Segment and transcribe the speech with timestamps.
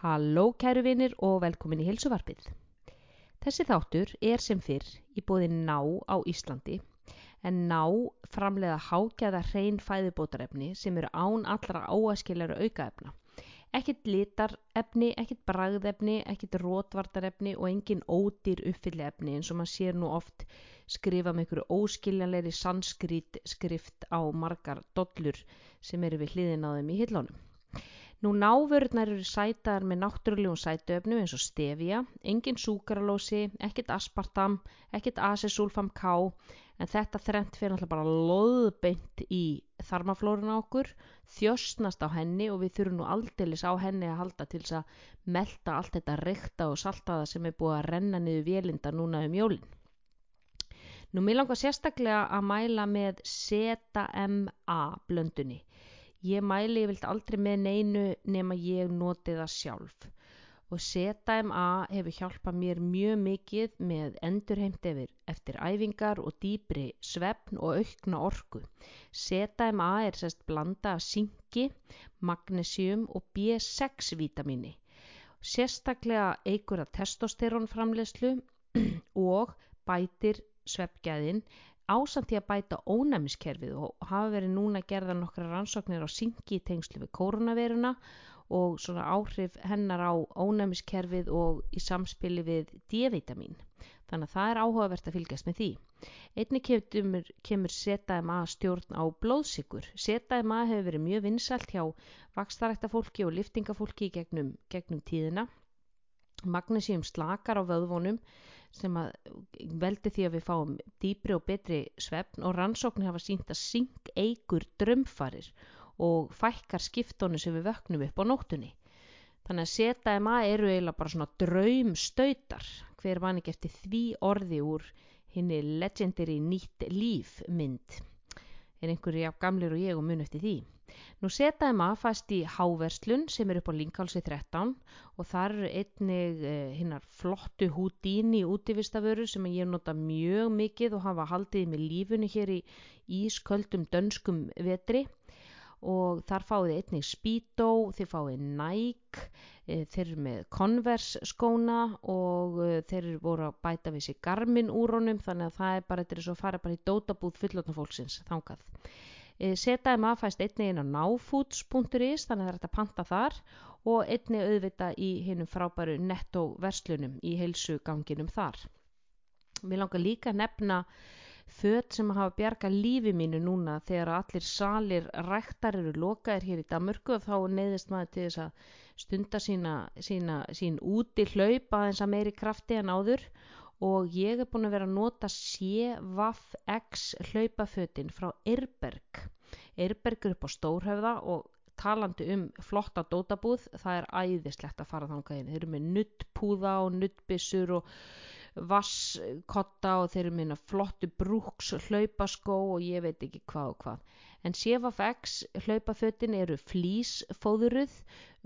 [0.00, 2.48] Halló kæru vinir og velkomin í heilsuvarpið.
[3.44, 5.78] Þessi þáttur er sem fyrr í bóði ná
[6.12, 6.74] á Íslandi
[7.50, 7.78] en ná
[8.34, 13.14] framleiða hágæða hrein fæðubótarefni sem eru án allra áaskiljara aukaefna.
[13.80, 20.12] Ekkit litarefni, ekkit bragðefni, ekkit rótvartarefni og engin ódýr uppfylliefni eins og maður sér nú
[20.18, 20.44] oft
[20.98, 25.40] skrifa með einhverju óskiljanleiri sanskrít skrift á margar dollur
[25.80, 27.44] sem eru við hliðin á þeim í hillónum.
[28.24, 31.98] Nú návörðnar eru sætaðar með náttúrulegum sætuöfnum eins og stevia,
[32.32, 34.54] engin súkaralósi, ekkit aspartam,
[34.98, 36.14] ekkit asesulfam K,
[36.80, 39.42] en þetta þrent fyrir alltaf bara loðbeint í
[39.90, 40.88] þarmaflórunna okkur,
[41.36, 44.96] þjóstnast á henni og við þurfum nú aldeilis á henni að halda til þess að
[45.36, 49.36] melda allt þetta reykta og saltaða sem er búið að renna niður vélinda núna um
[49.42, 49.68] jólinn.
[51.12, 55.60] Nú mér langar sérstaklega að mæla með ZMA blöndunni.
[56.32, 58.04] Ég mæli vilt aldrei með neinu
[58.36, 60.10] nema ég noti það sjálf
[60.74, 67.60] og ZMA hefur hjálpað mér mjög mikið með endurheimt eftir, eftir æfingar og dýbri svefn
[67.66, 68.62] og aukna orku.
[69.20, 71.68] ZMA er sérst blanda af syngi,
[72.30, 74.74] magnesium og B6 vítamini.
[75.52, 78.34] Sérstaklega eigur að testosterón framlegslu
[79.36, 79.54] og
[79.86, 81.44] bætir svefgæðin
[81.94, 86.64] ásamt því að bæta ónæmiskerfið og hafa verið núna gerða nokkra rannsóknir á syngi í
[86.70, 87.92] tengslu við koronaviruna
[88.58, 90.14] og svona áhrif hennar á
[90.46, 93.56] ónæmiskerfið og í samspili við D-vitamin.
[94.10, 95.68] Þannig að það er áhugavert að fylgjast með því.
[96.38, 99.88] Einni kemur, kemur ZMA stjórn á blóðsikur.
[99.98, 101.82] ZMA hefur verið mjög vinsalt hjá
[102.38, 105.46] vakstarækta fólki og liftingafólki gegnum, gegnum tíðina.
[106.44, 108.20] Magnesium slakar á vöðvonum
[108.76, 109.10] sem að
[109.82, 114.10] veldi því að við fáum dýbri og betri svefn og rannsóknir hafa sínt að syng
[114.14, 115.48] eigur drömfarir
[116.06, 118.70] og fækkar skiptónu sem við vöknum upp á nóttunni.
[119.46, 124.86] Þannig að ZMA eru eiginlega bara svona draumstautar hver mann ekki eftir því orði úr
[125.36, 128.00] henni legendary nýtt lífmynd.
[128.82, 130.56] Er einhverju jafn gamlir og ég og mun eftir því.
[131.24, 131.28] Nú
[131.78, 134.74] maður fast í Háverslun sem er upp á Linkálsi 13
[135.16, 141.06] og þar eru einnig eh, hinnar flottu húdíni útivistaföru sem ég nota mjög mikið og
[141.08, 142.60] hafa haldið með lífunni hér í
[143.22, 145.06] ísköldum dönskum vetri
[145.80, 149.26] og þar fáið einnig Speedo, þið fáið Nike,
[149.66, 151.80] e, þeir eru með Converse skóna
[152.12, 155.80] og e, þeir eru voru að bæta við sér Garmin úr honum þannig að það
[155.80, 158.64] er bara, þetta er svo að fara bara í dótabúð fullotna fólksins þangað.
[159.40, 163.34] ZMA eh, fæst einni inn á náfoods.is þannig að það er að panta þar
[163.92, 168.56] og einni auðvita í hinnum frábæru netto verslunum í heilsu ganginum þar.
[169.62, 170.78] Mér langar líka að nefna
[171.58, 176.66] född sem hafa bjarga lífi mínu núna þegar allir salir ræktar eru lokaðir hér í
[176.72, 178.72] Damörgu og þá neyðist maður til þess að
[179.04, 179.74] stunda sína,
[180.08, 183.55] sína, sín úti hlaupa aðeins að meiri krafti en áður og
[184.16, 189.26] ég er búin að vera að nota CVX hlaupafötin frá Irberg
[189.76, 195.08] Irberg er upp á Stórhöfða og talandi um flotta dótabúð það er æðislegt að fara
[195.10, 195.50] þangað inn.
[195.52, 197.90] Þeir eru með nuttpúða og nuttbissur og
[198.70, 204.24] vasskotta og þeir eru með flottu brúks hlaupaskó og ég veit ekki hvað og hvað
[204.44, 207.94] en CFX hlaupafötin eru flýsfóðuruð,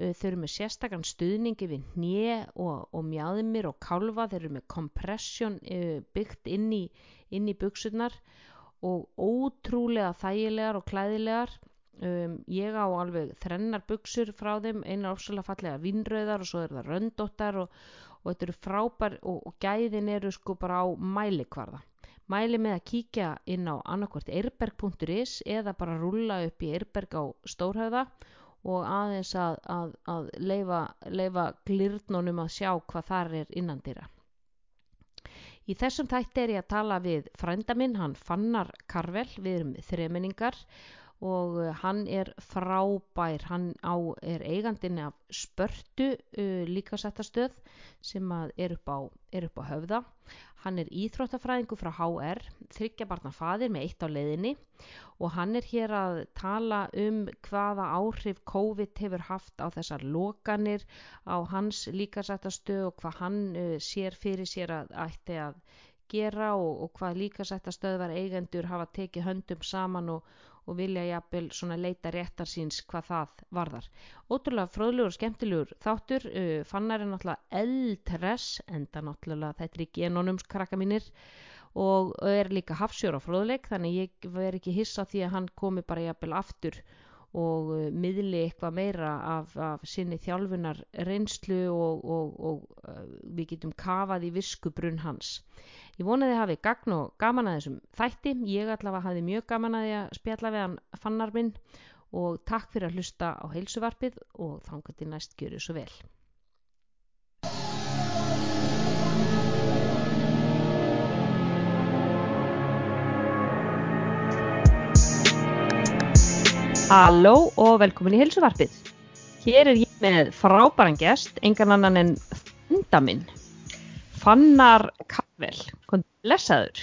[0.00, 4.68] þau eru með sérstakann stuðningi við hnje og, og mjáðumir og kálfa, þeir eru með
[4.74, 5.58] kompressjón
[6.16, 6.84] byggt inn í,
[7.30, 8.16] í buksunar
[8.86, 11.52] og ótrúlega þægilegar og klæðilegar.
[12.00, 16.72] Um, ég á alveg þrennar buksur frá þeim, eina ofsalega fallega vinnröðar og svo er
[16.72, 17.74] það röndóttar og,
[18.22, 21.82] og þetta eru frábær og, og gæðin eru sko bara á mælikvarða.
[22.30, 27.24] Mæli með að kíkja inn á annarkvört eirberg.is eða bara rúla upp í eirberg á
[27.52, 28.04] stórhauða
[28.70, 30.80] og aðeins að, að, að leifa,
[31.10, 34.06] leifa glirnunum að sjá hvað þar er innan dýra.
[35.66, 39.74] Í þessum tætti er ég að tala við frænda minn, hann Fannar Karvel, við erum
[39.86, 40.56] þremenningar
[41.20, 47.58] og uh, hann er frábær, hann á, er eigandin af spörtu uh, líkasættastöð
[48.00, 48.98] sem er upp, á,
[49.36, 50.00] er upp á höfða
[50.60, 52.40] Hann er íþróttafræðingu frá HR,
[52.76, 54.50] þryggjabarna fadir með eitt á leiðinni
[55.24, 60.84] og hann er hér að tala um hvaða áhrif COVID hefur haft á þessar lokanir
[61.24, 63.40] á hans líkasættastöð og hvað hann
[63.88, 65.56] sér fyrir sér að ætti að
[66.10, 70.24] gera og, og hvað líkasættastöðvar eigendur hafa tekið höndum saman og,
[70.66, 73.86] og vilja jafnvel svona leita réttar síns hvað það varðar.
[74.30, 79.90] Ótrúlega fróðlegur og skemmtilegur þáttur, uh, fannar er náttúrulega eldress, enda náttúrulega þetta er í
[80.00, 81.06] genónums krakka mínir
[81.78, 86.08] og er líka hafsjóra fróðleik þannig ég verð ekki hissa því að hann komi bara
[86.08, 86.80] jafnvel aftur
[87.38, 93.52] og uh, miðli eitthvað meira af, af sinni þjálfunar reynslu og, og, og uh, við
[93.54, 95.38] getum kafað í viskubrunn hans.
[96.00, 98.34] Ég vonaði að hafi gagn og gaman að þessum þætti.
[98.50, 101.52] Ég allavega hafi mjög gaman að að spjalla við hann fannar minn
[102.16, 105.92] og takk fyrir að hlusta á heilsuvarpið og þangar til næst gjöru svo vel.
[116.90, 118.72] Halló og velkomin í heilsuvarpið.
[119.44, 122.10] Hér er ég með frábæran gest, engan annan en
[122.66, 123.20] funda minn,
[124.18, 125.54] Fannar Kafvel.
[125.86, 126.82] Hvað lesaður?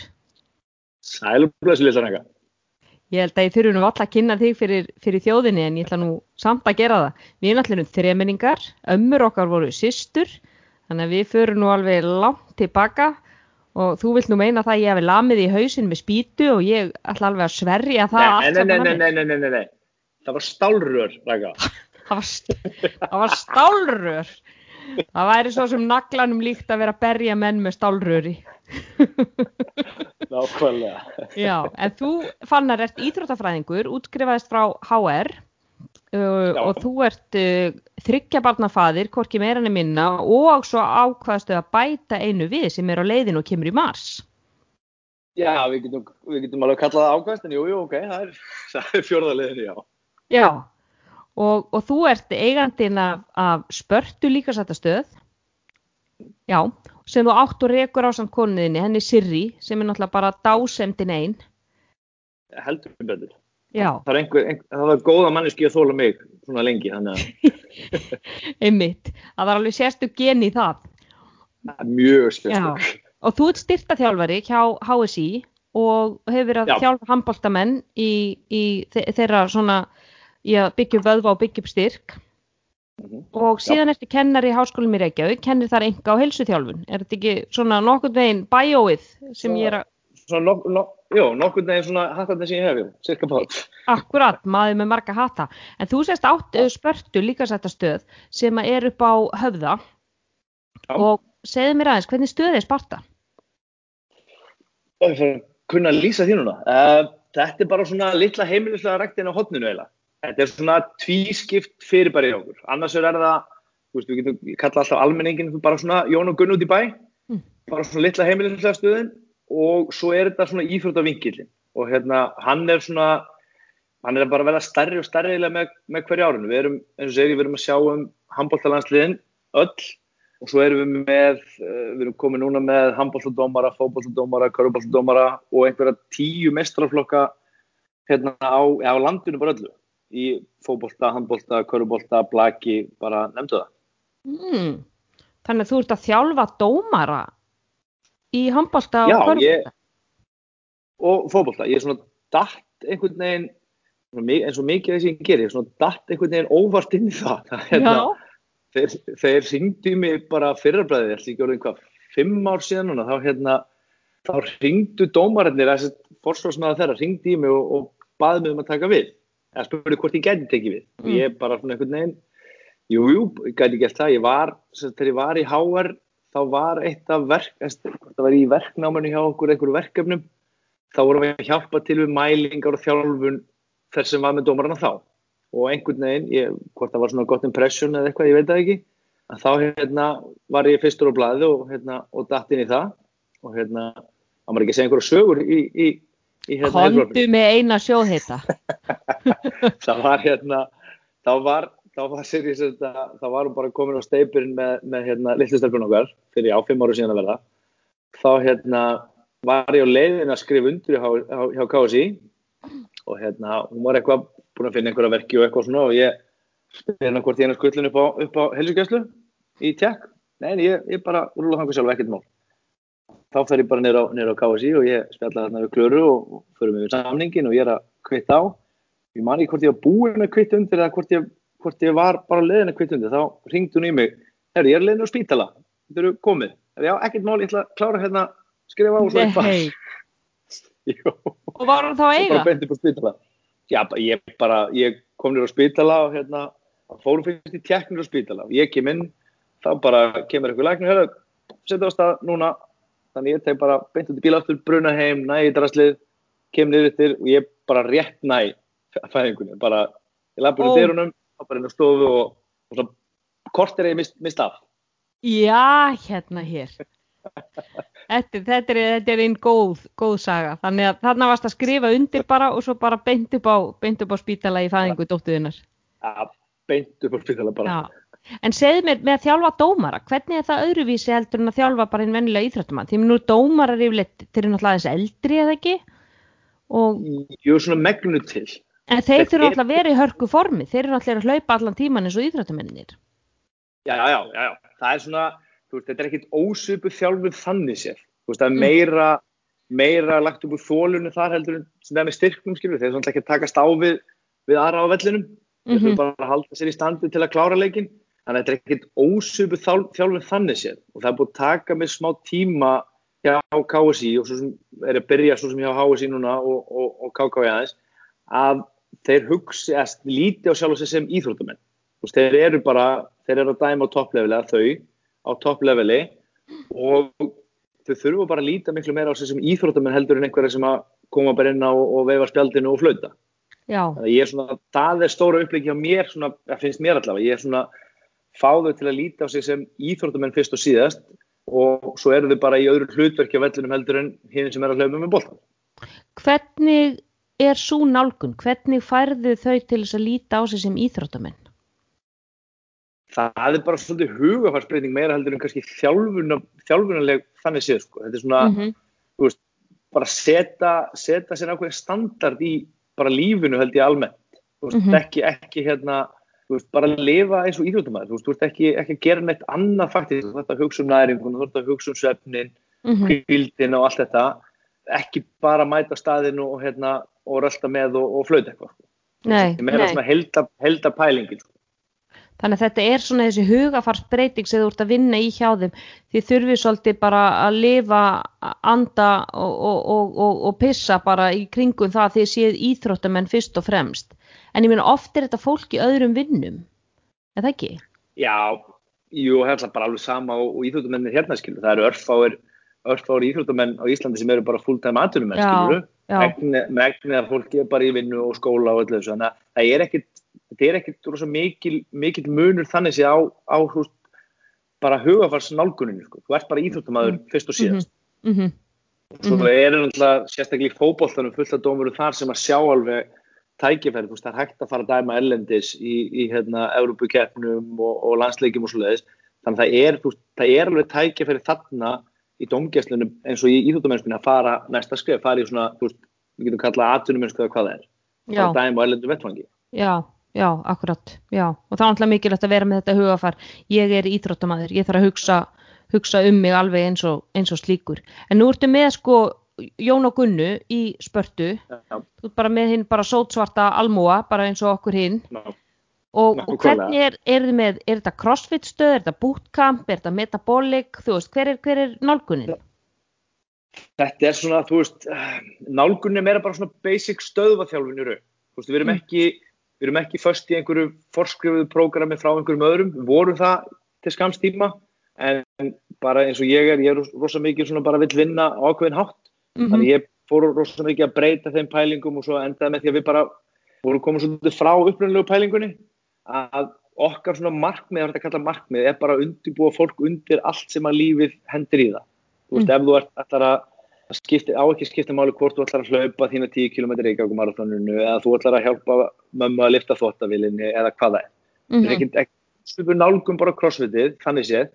[1.04, 2.24] Sælublesu lisanega.
[3.12, 5.90] Ég held að ég þurfi nú alltaf að kynna þig fyrir, fyrir þjóðinni en ég
[5.90, 7.30] ætla nú samt að gera það.
[7.44, 10.36] Við erum allir um þremenningar, ömmur okkar voru systur,
[10.88, 13.14] þannig að við förum nú alveg langt tilbaka
[13.76, 16.64] og þú vilt nú meina það að ég hefði lamið í hausin með spýtu og
[16.64, 19.68] ég ætla alveg að sverja það Nei, nei, nei, nei, nei, nei, nei, nei.
[20.28, 21.18] Það var stálrör.
[21.24, 22.30] Það var,
[23.00, 24.32] það var stálrör.
[24.98, 28.34] Það væri svo sem naglanum líkt að vera að berja menn með stálröri.
[30.28, 31.02] Nákvæmlega.
[31.40, 32.12] Já, en þú
[32.48, 35.32] fannar ert íþróttafræðingur, útskrifaðist frá HR
[36.16, 42.20] uh, og þú ert uh, þryggjabarnafaðir, hvorki meira enn minna og svo ákvaðastu að bæta
[42.20, 44.18] einu við sem er á leiðinu og kemur í mars.
[45.38, 48.40] Já, við getum, við getum alveg kallað það ákvæmst, en jú, jú, ok, það er,
[48.98, 49.76] er fjórðarliðinu, já.
[50.34, 50.48] Já,
[51.38, 55.06] og, og þú ert eigandinn af, af spörtu líkasættastöð,
[56.50, 56.60] já,
[57.08, 61.14] sem þú átt og rekur á samt konuðinni, henni Sirri, sem er náttúrulega bara dásemdin
[61.14, 61.36] einn.
[62.66, 63.36] Heldur við betur.
[63.76, 66.92] Já, Það er einhver, einhver, það var góða manneski að þóla mig svona lengi,
[68.64, 69.12] einmitt.
[69.36, 70.80] Það var alveg sérstu gen í það.
[71.68, 72.88] það mjög sérstök.
[73.28, 75.28] Og þú ert styrtaþjálfari hjá HSI
[75.78, 76.78] og hefur verið að Já.
[76.84, 78.10] þjálfa handbóltamenn í,
[78.50, 78.64] í
[78.94, 79.78] þe- þeirra svona
[80.46, 82.18] í að byggja vöðva og byggja upp styrk.
[83.02, 83.26] Mhm.
[83.38, 86.86] Og síðan ertu kennari í háskólum í Reykjavík, kennir þar enga á heilsuþjálfun.
[86.90, 89.04] Er þetta ekki svona nokkurn veginn bæjóið
[89.38, 89.84] sem Svo- ég er að,
[90.28, 93.54] Svona, nok, nok, jú, nokkurn veginn svona hattarnir sem ég hef, cirka bát.
[93.88, 95.48] akkurat, maður með marga hata.
[95.80, 99.80] En þú sést átt uh, spörtu líkasættastöð sem er upp á höfða
[100.90, 100.96] Já.
[100.98, 103.00] og segðu mér aðeins, hvernig stöð er Sparta?
[105.70, 106.58] Kunna lýsa því núna.
[106.66, 109.90] Uh, þetta er bara svona litla heimilislega ræktin á hotninu eiginlega.
[110.26, 112.58] Þetta er svona tvískipt fyrirbæri hjá okkur.
[112.74, 113.46] Annars er það,
[113.92, 116.80] þú veist, við getum kalla alltaf almenningin bara svona Jón og Gunn út í bæ.
[117.30, 117.44] Mm.
[117.70, 119.12] Bara svona litla heimilislega stöðin
[119.54, 121.50] og svo er þetta svona íþróttavinkillin.
[121.78, 123.08] Og hérna, hann er svona,
[124.08, 126.50] hann er bara að verða stærri og stærri eiginlega með, með hverju árinu.
[126.50, 128.06] Við erum, eins og segir, við erum að sjá um
[128.40, 129.18] handbóltalandsliðin
[129.62, 129.88] öll
[130.42, 135.66] og svo erum við með, uh, við erum komið núna með handbóltadómara, fótbóltadómara, körubóltadómara og
[135.70, 137.28] einhverja tíu mestrarflokka
[138.10, 139.72] hérna á, á landinu bara öllu
[140.12, 140.28] í
[140.66, 143.72] fótbólta, handbólta, körubólta, blaki, bara nefndu það.
[144.28, 144.72] Mm.
[145.48, 147.22] Þannig að þú ert að þjálfa dómara
[148.36, 149.46] í handbólta og Já, körfubolta?
[149.46, 149.70] ég,
[151.00, 152.02] og fótbólta, ég er svona
[152.36, 153.50] datt einhvern veginn,
[154.18, 157.54] eins og mikið því sem ég gerir, svona datt einhvern veginn óvart inn í það.
[157.72, 157.96] hérna,
[158.76, 159.52] þeir, þeir
[159.92, 161.84] í mig bara fyrrabræðið, þess að ég gjörði einhvað
[162.16, 163.58] fimm ár síðan núna, þá hérna
[164.28, 164.34] þá
[164.64, 165.94] ringdu dómarinnir þessi
[166.26, 169.12] forsvarsmaður þeirra, ringdu í mig og, og baði mig um að taka við
[169.58, 170.84] eða spurði hvort ég gæti tekið við.
[171.02, 171.18] Og Mm.
[171.18, 172.16] ég bara svona einhvern veginn
[172.94, 173.24] jú, jú,
[173.58, 175.98] gæti gert það, ég var þegar ég var í HR
[176.36, 180.24] þá var eitt af verk, það var í verknámanu hjá okkur einhverju verkefnum
[180.96, 183.42] þá vorum við að hjálpa til við mælingar og þjálfun
[183.96, 185.02] þess sem var með dómarana þá.
[185.56, 188.62] Og einhvern veginn, ég, hvort það var svona gott impression eða eitthvað, ég veit það
[188.64, 188.78] ekki
[189.28, 190.06] að þá hérna,
[190.50, 192.92] var ég fyrstur á blaði og, hérna, og datt inn í það.
[193.44, 195.88] Og hérna, það maður ekki að segja einhverja sögur í, í
[196.48, 198.40] hérna, Kondu með eina sjóðhita.
[199.86, 200.64] það var hérna
[201.28, 205.36] þá var, þá var þetta þá var hún bara komin á steipurinn með, með hérna,
[205.40, 207.38] litlustelpun okkar fyrir á fimm ára síðan að verða.
[208.18, 208.84] Þá hérna
[209.46, 212.06] var ég á leiðin að skrifa undir hjá, hjá, hjá KSI
[213.08, 214.26] og hérna hún var eitthvað
[214.58, 216.18] búin að finna einhverja verki og eitthvað svona og ég
[216.76, 219.04] spyrir hérna hvort ég er skullin upp á, á helsugjöslu
[219.62, 220.08] í tjekk
[220.42, 222.24] nei, en ég, ég bara rúla þangur sjálf ekkert mál
[223.34, 226.38] þá fer ég bara niður á, á KSI og ég spjalla þarna við klöru og,
[226.38, 228.44] og förum við samningin og ég er að kvitta á.
[229.18, 231.28] Ég man ekki hvort ég var búinn að kvitta undir eða hvort ég,
[231.64, 233.14] hvort ég var bara leiðin að kvitta undir.
[233.14, 234.16] Þá ringdi hún í mig.
[234.58, 235.48] Herri, ég er leiðin á spítala,
[235.90, 236.54] þetta eru komið.
[236.78, 238.24] Herri, já, ekkert mál, ég ætla að klára hérna
[238.72, 239.74] skrifa á og ég.
[240.88, 241.12] Jú,
[241.58, 242.44] Og var hann þá að og bara eiga?
[242.48, 243.12] beinti på spítala.
[243.68, 246.46] Já, ég bara, ég kom nýr á spítala og hérna,
[247.04, 248.46] fórum fyrst í tjekknir á spítala.
[248.48, 249.02] Og ég kem inn
[249.66, 252.54] þá bara kemur eitthvað læknir, hérna setja á stað núna,
[253.16, 255.96] þannig ég teg bara beint út í bílaftur, bruna heim, næ í draslið
[256.56, 258.54] kem niður yfir og ég bara rétt næ
[259.14, 259.86] fæðingunni, bara
[260.38, 260.68] ég inn Ó.
[260.68, 262.38] úr dyrunum, þá bara inn á stofu og,
[262.72, 262.88] og svo
[263.56, 264.58] kort er ég mist, mist af.
[265.26, 266.72] Já, hérna hér.
[268.08, 270.56] Þetta, þetta er, þetta er einn góð, góð saga.
[270.64, 274.04] Þannig að þarna varst að skrifa undir bara og svo bara beint upp á, beint
[274.06, 275.58] upp á spítala í fæðingu dóttuðinnar.
[276.06, 276.28] Ja,
[276.70, 277.80] beint upp á spítala bara.
[277.82, 278.07] Já.
[278.44, 281.86] En segðu mér með að þjálfa dómara, hvernig er það öðruvísi heldur en að þjálfa
[281.92, 282.88] bara einn vennilega íþrættumann?
[282.90, 285.76] Því nú dómarar eru náttúrulega aðeins eldri eða ekki?
[286.70, 287.00] Og,
[287.48, 288.46] Jú, svona megnu til.
[288.92, 291.28] en þeir Þetta þurfa er- alltaf að vera í hörku formi, þeir eru alltaf að
[291.30, 292.96] hlaupa allan tíman eins og íþrættumennir.
[293.88, 295.24] Já, já, já, já, það er svona,
[295.72, 297.96] veist, þetta er ekkit ósvipu þjálfur þannig sér.
[298.28, 298.60] Veist, það er Mm.
[298.60, 299.20] meira,
[299.70, 302.88] meira lagt upp úr þólunni þar heldur en sem það er með styrknum, skilur, þeir
[302.88, 304.00] er svona ekki að takast á við,
[304.48, 305.24] við aðra á vellinum.
[305.68, 305.84] Þeir Mhm.
[305.84, 307.90] þurfa bara að halda sér í standi til að klára leikin.
[308.28, 310.80] Þannig að þetta er ekkit ósvipu þjálfur þannig sér.
[310.92, 312.72] Og það er búið að taka mig smá tíma
[313.24, 313.38] hjá
[313.72, 314.50] KSI og svo sem
[314.84, 317.74] er að byrja svo sem hjá HSI núna og, og, og KKI aðeins,
[318.28, 318.66] að
[319.08, 321.60] þeir hugsi, að líti á sjálf sig sem íþróttamenn.
[322.04, 322.88] Veist, þeir eru bara,
[323.28, 324.68] þeir eru að dæma á toppleveli að þau
[325.28, 326.02] á toppleveli
[326.76, 327.32] og
[327.88, 330.68] þau þurfa bara að líta miklu meira á sig sem íþróttamenn heldur en einhverja sem
[330.68, 330.84] að
[331.16, 333.16] koma bara inn á og veifa spjaldinu og flauta.
[333.68, 336.84] Já, Þannig að ég er svona, það er stóra uppliki hjá mér, svona, það finnst
[336.84, 337.64] mér allavega, ég er svona
[338.38, 341.02] fá þau til að líta á sig sem íþróttamenn fyrst og síðast
[341.48, 344.74] og svo eru þau bara í öðru hlutverki á vellinum heldur en hinn sem er
[344.74, 345.38] að hlaupa með boltan.
[346.22, 347.00] hvernig
[347.40, 348.34] er svo nálgun?
[348.36, 351.36] Hvernig færðu þau til þess að líta á sig sem íþróttamenn?
[353.16, 358.02] Það er bara svolítið hugafarsbreyting meira heldur en kannski þjálfuna, þjálfunarleg þannig séð, sko.
[358.04, 358.74] Þetta er svona, Mhm.
[359.18, 359.40] þú veist,
[359.94, 362.68] bara setja, setja sér ákveðin standard í
[362.98, 364.18] bara lífinu held ég almennt.
[364.62, 364.94] Þú veist, Mhm.
[365.00, 366.10] ekki, ekki hérna,
[366.56, 368.08] veist, bara lifa eins og íþjóttumæður.
[368.12, 370.28] Þú þú veist ekki, ekki að gera neitt annað faktisk.
[370.28, 372.52] Þú veist að hugsa um næringun, þú veist að hugsa um svefnin,
[372.84, 373.26] Mhm.
[373.28, 374.26] kvildin og allt þetta.
[374.88, 378.72] Ekki bara mæta staðinu og hérna, og rölda með og, og flauta eitthvað.
[378.72, 378.84] sko.
[379.26, 379.88] Nei, Ég meina nei.
[379.94, 381.52] svona helda, helda pælingin, sko.
[382.38, 385.72] Þannig að þetta er svona þessi hugafarsbreyting sem þú ert að vinna í hjá þeim.
[386.14, 388.02] Þið þurfið svolítið bara að lifa,
[388.64, 393.58] anda og, og, og, og, pissa bara í kringum það að þið séð íþróttamenn fyrst
[393.58, 394.14] og fremst.
[394.58, 396.64] En ég meina oft er þetta fólk í öðrum vinnum.
[397.38, 397.72] Er það ekki?
[398.18, 398.38] Já,
[399.14, 401.62] jú, það er bara alveg sama og, og íþjóttumennir hérna, skilur.
[401.62, 402.38] Það eru örfáir,
[402.90, 405.84] örfáir íþjóttumenn á Íslandi sem eru bara fulltime atvinnumenn, Já, skilur.
[406.10, 406.20] já.
[406.74, 409.14] Megnið að fólki er bara í vinnu og skóla og öllu þessu.
[409.14, 410.08] Þannig að það er ekkit,
[410.50, 413.94] þetta er ekkit rosa mikil, mikil munur þannig sé á, á húst,
[414.82, 416.24] bara hugafars nálguninu, sko.
[416.26, 417.90] Þú ert bara íþjóttumæður fyrst og síðast.
[418.26, 418.52] Mm -hmm.
[419.22, 419.48] Svo Mhm.
[419.48, 423.06] er náttúrulega sérstaklega í fótboltanum fullt af dómurum þar sem að sjá alveg
[423.62, 427.80] tækifæri, þú veist, það er hægt að fara að dæma ellendis í, í hérna, Európukeppnum
[427.82, 429.06] og, og landsleikjum og svo leiðis.
[429.46, 431.92] Þannig að það er, veist, það er alveg tækifæri þarna
[432.38, 435.98] í domgæslunum eins og í íþjóttumennskunni að fara næsta skrif, fara í svona, þú veist,
[436.38, 437.88] við getum kallað atvinnumennsku eða hvað það er.
[438.28, 439.46] Já, Fara að dæma á ellendum vettfangi.
[439.74, 439.94] já,
[440.38, 441.14] já, akkurat.
[441.34, 443.38] Já, og það er náttúrulega mikilvægt að vera með þetta hugafar.
[443.74, 445.38] Ég er íþróttamaður, ég þarf að hugsa,
[445.96, 448.04] hugsa um mig alveg eins og, eins og slíkur.
[448.30, 449.18] En nú ertu með sko
[449.82, 454.76] Jón og Gunnu í spörtu, ert bara með hinn bara sótsvarta almúa, bara eins og
[454.76, 455.22] okkur hinn.
[455.34, 455.42] ná.
[456.18, 460.00] Og, og hvernig er, er þið með, er þetta crossfit stöð, er þetta bootcamp, er
[460.00, 462.56] þetta metabolic, þú veist, hver er, hver er nálgunin?
[464.00, 465.06] Þetta er svona, þú veist,
[465.68, 468.24] nálgunni er meira bara svona basic stöðvaþjálfun í raun.
[468.24, 469.02] Þú veist, við erum Mm.
[469.04, 469.24] ekki,
[469.78, 472.92] við erum ekki först í einhverju forskrifuðu prógrami frá einhverjum öðrum.
[472.96, 473.70] Við vorum það
[474.02, 474.72] til skams tíma,
[475.20, 478.98] en bara eins og ég er, ég er rosa mikið svona bara vill vinna ákveðin
[478.98, 479.27] hátt.
[479.58, 482.90] Mm Þannig ég fór rosa mikið að breyta þeim pælingum og svo endaði með því
[482.92, 483.24] að við bara
[483.84, 485.70] vorum komið svolítið frá upprænlegu pælingunni
[486.28, 490.00] að okkar svona markmið, það er þetta að kalla markmið, er bara að undirbúa fólk
[490.02, 492.06] undir allt sem að lífið hendur í það.
[492.48, 492.76] Þú veist, Mm.
[492.76, 496.30] ef þú ert ætlar að skipti, á ekki skipta máli hvort þú ætlar að hlaupa
[496.32, 500.92] þína 10 km í Reykjavíkumarathoninu eða þú ætlar að hjálpa mömmu að lifta þvottavilinni eða
[500.96, 501.30] hvað það er.
[501.70, 501.82] Mhm.
[501.82, 502.36] Þetta er ekki, ekki
[502.66, 504.70] svipur nálgum bara crossfitið, þannig séð.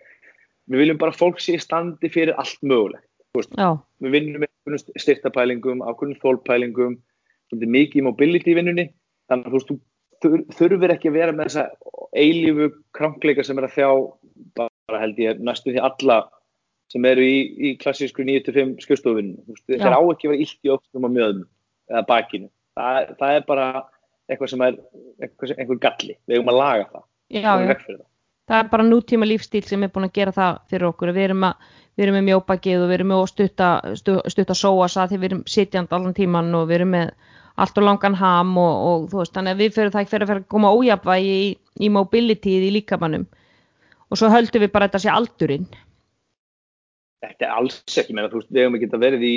[0.71, 3.05] Við viljum bara fólk sé í standi fyrir allt mögulegt.
[3.57, 3.71] Já,
[4.03, 6.99] Við vinnum með styrtapælingum, ákveðnum þólpælingum,
[7.53, 8.85] mikið mobility í vinnunni.
[9.31, 9.73] Þannig að þú veist,
[10.25, 11.65] þur- þurfir ekki að vera með þessa
[12.13, 13.89] eilífu krankleika sem er að þjá
[14.57, 16.19] bara held ég næstu því alla
[16.93, 19.39] sem eru í, í klassísku 9-5 skjöstofunni.
[19.69, 19.81] Já.
[19.81, 21.45] Þeir á ekki að vera illt í öllum og mjöðum
[21.89, 22.51] eða bakinu.
[22.77, 23.67] Það, það er bara
[24.29, 24.77] eitthvað sem er
[25.23, 26.19] eitthvað, sem- einhver galli.
[26.29, 27.05] Við eigum að laga það.
[27.33, 28.05] já, já.
[28.49, 28.59] Það.
[28.63, 31.13] Er bara nútíma lífstíl sem er búin að gera það fyrir okkur.
[31.17, 33.69] Við erum, að, við erum með mjóbakið og við erum með stutta,
[34.01, 37.13] stu- stutta sóasa því við erum sitjandi allan tíman og við erum með
[37.63, 40.25] allt og langan ham og, og þú veist, þannig að við fyrir það ekki fyrir
[40.25, 41.49] að fyrir að koma ójafvægi í,
[41.85, 43.27] í mobilityð í líkamannum
[44.09, 45.67] og svo höldum við bara þetta sé aldurinn.
[47.23, 49.35] þetta er alls ekki meina, þú veist, við hefum ekki að verið í,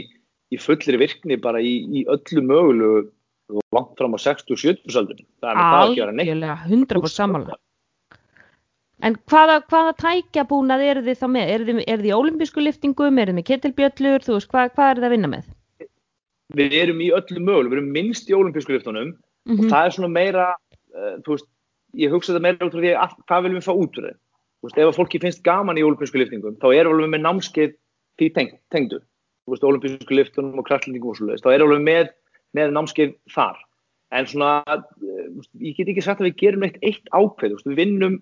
[0.55, 3.03] í fullri virkni bara í, í öllu mögulegu
[3.75, 5.27] langt fram á 60-70 aldurinn.
[5.43, 6.29] Það er með það að gera neitt.
[6.31, 7.59] Algjörlega, 100% samanlega.
[9.03, 11.49] En hvaða, hvaða tækjabúnað eru þið þá með?
[11.55, 14.91] Eru þið, eru þið í ólimpísku liftingum, eru þið með kettilbjöllur, þú veist, hvað, hvað
[14.91, 15.49] er það að vinna með?
[16.55, 19.93] Við erum í öllum mögulegum, við erum minnst í olimpísku liftunum Mm og það er
[19.93, 20.45] svona meira,
[20.95, 21.47] uh, þú veist,
[22.01, 24.17] ég hugsa þetta meira út frá því að hvað viljum við fá út úr þeim.
[24.57, 27.75] Þú veist, ef að fólki finnst gaman í olimpísku liftingum, þá erum við með námskeið
[28.17, 28.99] því teng, tengdu.
[29.45, 31.45] Þú veist, olimpísku liftunum og kraftlendingum og svoleiðis.
[31.45, 32.09] Þá erum við með,
[32.57, 33.61] með námskeið þar.
[34.17, 38.17] En svona, uh, ég get ekki sagt að við gerum eitt, eitt ákveð, við vinnum,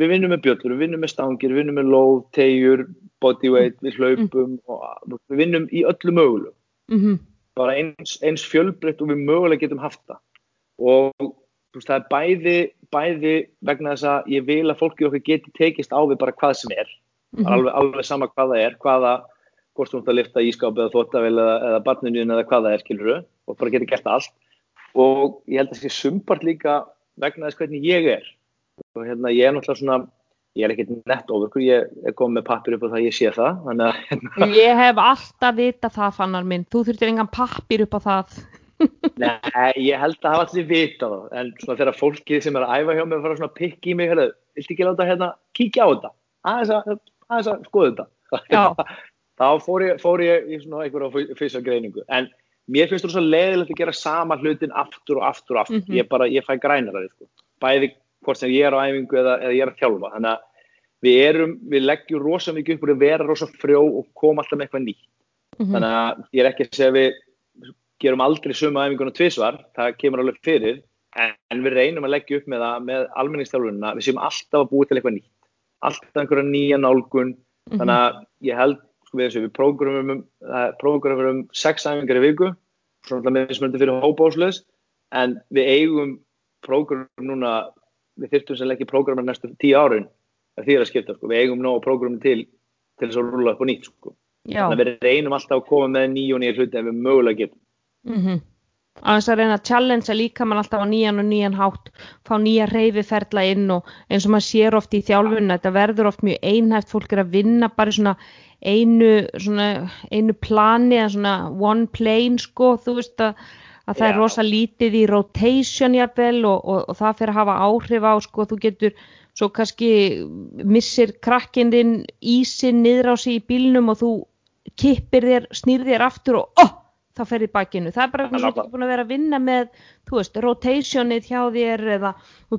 [0.00, 2.86] við vinnum með bjöllur, við vinnum með stangir, við vinnum með lóð, tegjur,
[3.20, 6.54] bodyweight, við hlaupum og við vinnum í öllu mögulegu.
[6.90, 7.18] Mm -hmm.
[7.56, 10.20] Bara eins, eins fjölbreytt og við mögulega getum haft það
[10.80, 11.12] og
[11.76, 12.58] veist, það er bæði,
[12.92, 13.34] bæði
[13.64, 16.72] vegna þess að ég vil að fólki okkur geti tekist á við bara hvað sem
[16.76, 17.52] er mm -hmm.
[17.52, 19.12] alveg, alveg sama hvað það er hvaða,
[19.74, 22.84] hvort þú ert að lifta ískáp eða þóttavel eða, eða barninu eða hvað það er
[22.84, 24.32] skiluru og bara geti gert allt
[24.94, 26.84] og ég held að það sé sumpart líka
[27.16, 28.24] vegna þess hvernig ég er
[28.96, 30.00] og hérna ég er náttúrulega svona
[30.58, 33.14] ég er ekkert nett ofurkur, ég er komið með pappir upp á það að ég
[33.16, 34.48] sé það að, hérna.
[34.52, 38.42] ég hef alltaf vita það fannar minn þú þurftir engan pappir upp á það
[39.20, 42.74] Nei, ég held að hafa allir vita það, en svona þegar fólkið sem er að
[42.80, 45.88] æfa hjá mig fara svona pikk í mig, hérna, viltu ekki láta hérna kíkja á
[45.92, 46.12] þetta,
[46.50, 48.86] aðeins að, aðeins að skoða þetta.
[49.42, 52.28] Þá fór ég, fór ég í svona einhverja fyrsta greiningu, en
[52.72, 55.86] mér finnst þú svo leiðilegt að gera sama hlutin aftur og aftur og aftur, mm
[55.86, 55.98] -hmm.
[56.00, 57.30] ég bara, ég fæ grænar það, sko.
[57.62, 57.92] bæði
[58.24, 60.48] hvort sem ég er á æfingu eða, eða ég er að þjálfa, þannig að
[61.02, 64.58] við erum, við leggjum rosa mikið upp úr að vera rosa frjó og koma alltaf
[64.58, 65.04] með eitthvað nýtt,
[65.58, 65.72] mm -hmm.
[65.74, 67.12] þannig að ég er ekki að segja við
[68.02, 70.80] gerum aldrei suma æfinguna tvísvar, það kemur alveg fyrir,
[71.14, 74.86] en við reynum að leggja upp með það með almenningstjálfununa, við séum alltaf að búa
[74.86, 75.30] til eitthvað nýtt,
[75.88, 77.36] alltaf einhverja nýja nálgun, mm
[77.68, 77.78] -hmm.
[77.78, 80.24] þannig að ég held, sko við þessu, við prógramum,
[80.80, 82.52] prógramum um sex æfingar í viku,
[83.06, 84.62] svona með mismöndi fyrir hópásleis,
[85.12, 86.18] en við eigum
[86.62, 87.70] prógramum núna,
[88.22, 90.08] við þyrftum sem leggja prógramum næstu tíu árin,
[90.56, 92.46] það þýr að skipta, sko, við eigum ná prógramum til,
[92.98, 94.14] til þess að rúla upp og nýtt, sko.
[94.48, 97.38] Þannig að við reynum alltaf að koma með nýju og nýju hluti ef við mögulega
[97.42, 97.60] getum.
[98.02, 98.40] Mm -hmm.
[99.02, 101.90] að þess að reyna að challengea líka mann alltaf á nýjan og nýjan hátt
[102.26, 106.22] fá nýja reyfiferðla inn og eins og maður sér oft í þjálfunna þetta verður oft
[106.22, 108.16] mjög einhæft, fólk er að vinna bara svona
[108.62, 113.34] einu svona einu plani eða svona one plane sko, þú veist að,
[113.86, 114.10] að það Já.
[114.10, 118.14] er rosa lítið í rotation jafnvel og, og, og það fyrir að hafa áhrif á
[118.22, 118.94] sko, þú getur
[119.32, 119.90] svo kannski
[120.68, 124.12] missir krakkindinn ísin niður á sig í bílnum og þú
[124.78, 126.70] kippir þér, snýr þér aftur og oh,
[127.16, 127.92] þá fer í bakinu.
[127.92, 129.72] Það er bara þú ert búin að vera að vinna með,
[130.08, 132.12] þú veist, rotationið hjá þér eða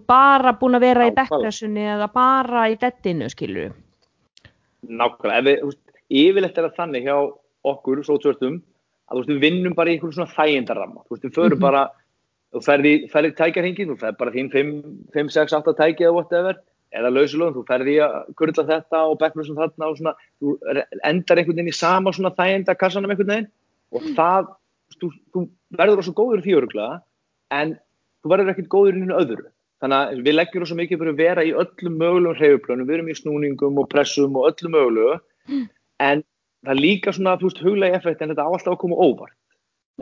[0.09, 3.79] bara búin að vera í backpressunni eða bara í dettinu, skilur þú?
[4.83, 5.81] Nákvæmlega, ef við, þú veist,
[6.23, 7.17] yfirleitt er það þannig hjá
[7.73, 8.59] okkur, svo tvörtum,
[9.09, 11.65] að veist, við vinnum bara í einhvern svona þægindarramma, þú veist, við förum mm -hmm.
[11.67, 11.83] bara,
[12.53, 14.51] þú ferði, ferði tækjarhingin, þú ferði bara þín
[15.13, 16.59] 5, 6, 8 tæki eða whatever,
[16.93, 20.57] eða lausulögum, þú ferði að kurla þetta og backpressum þarna og svona, þú
[21.03, 23.49] endar einhvern veginn í sama svona þægindarkassanum einhvern veginn
[23.93, 24.53] og það,
[24.99, 27.01] þú, þú verður svo góður því öruglega
[27.51, 27.75] en
[28.23, 29.49] þú verður ekkert góður í nýju öðru
[29.83, 33.09] þannig að við leggjum svo mikið fyrir að vera í öllum mögulegum hreyfuplönum, við erum
[33.11, 35.17] í snúningum og pressum og öllum mögulegu
[35.49, 35.65] mm.
[36.07, 36.23] en
[36.63, 39.37] það er líka svona, þú veist, huglega effekt en þetta á alltaf að koma óvart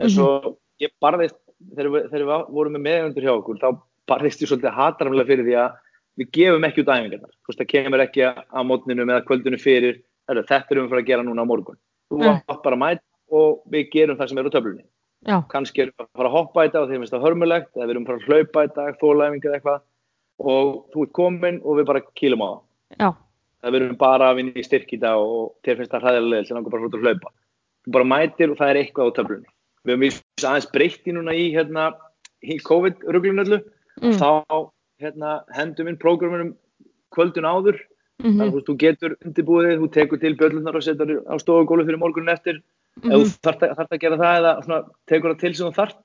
[0.00, 0.56] en svo mm -hmm.
[0.80, 1.38] ég barðist
[1.76, 3.68] þegar við, þegar við vorum með meðjöndur hjá okkur þá
[4.06, 5.70] barðist ég svolítið hatramlega fyrir því að
[6.16, 10.02] við gefum ekki út æfingarnar, þú veist, það kemur ekki að mótninu með kvöldinu fyrir,
[10.28, 11.78] þetta erum við fyrir að gera núna á morgun
[12.12, 12.62] þú mm.
[12.64, 14.84] bara mæt og við gerum það sem er á töflunni.
[15.22, 15.36] Já.
[15.52, 17.86] Kanski erum við að fara að hoppa í dag og þeim finnst það hörmulegt, eða
[17.86, 19.84] við erum að fara að hlaupa í dag, þólæfingi eða eitthvað
[20.52, 23.14] og þú ert komin og við bara kýlum á það.
[23.62, 26.46] Það við erum bara að vinna í styrk í dag og þér finnst það hræðilega
[26.46, 27.32] sem langar bara að hlaupa.
[27.82, 29.52] Þú bara mætir og það er eitthvað á töflunni.
[29.82, 31.86] Við hefum vist aðeins breytti núna í, hérna,
[32.42, 33.58] í COVID-ruglunöllu,
[34.02, 34.18] mm.
[34.18, 34.30] þá
[35.02, 36.52] hérna, hendum við prógramunum
[37.14, 37.80] kvöldun áður
[38.22, 38.38] Mm -hmm.
[38.38, 42.34] Þannig að þú getur undirbúið, þú tekur til björlunar og setur á stofugólu fyrir morgunin
[42.34, 43.12] eftir mm -hmm.
[43.12, 45.74] ef þú þarf að, þarf að gera það eða svona, tekur það til sem þú
[45.80, 46.04] þarft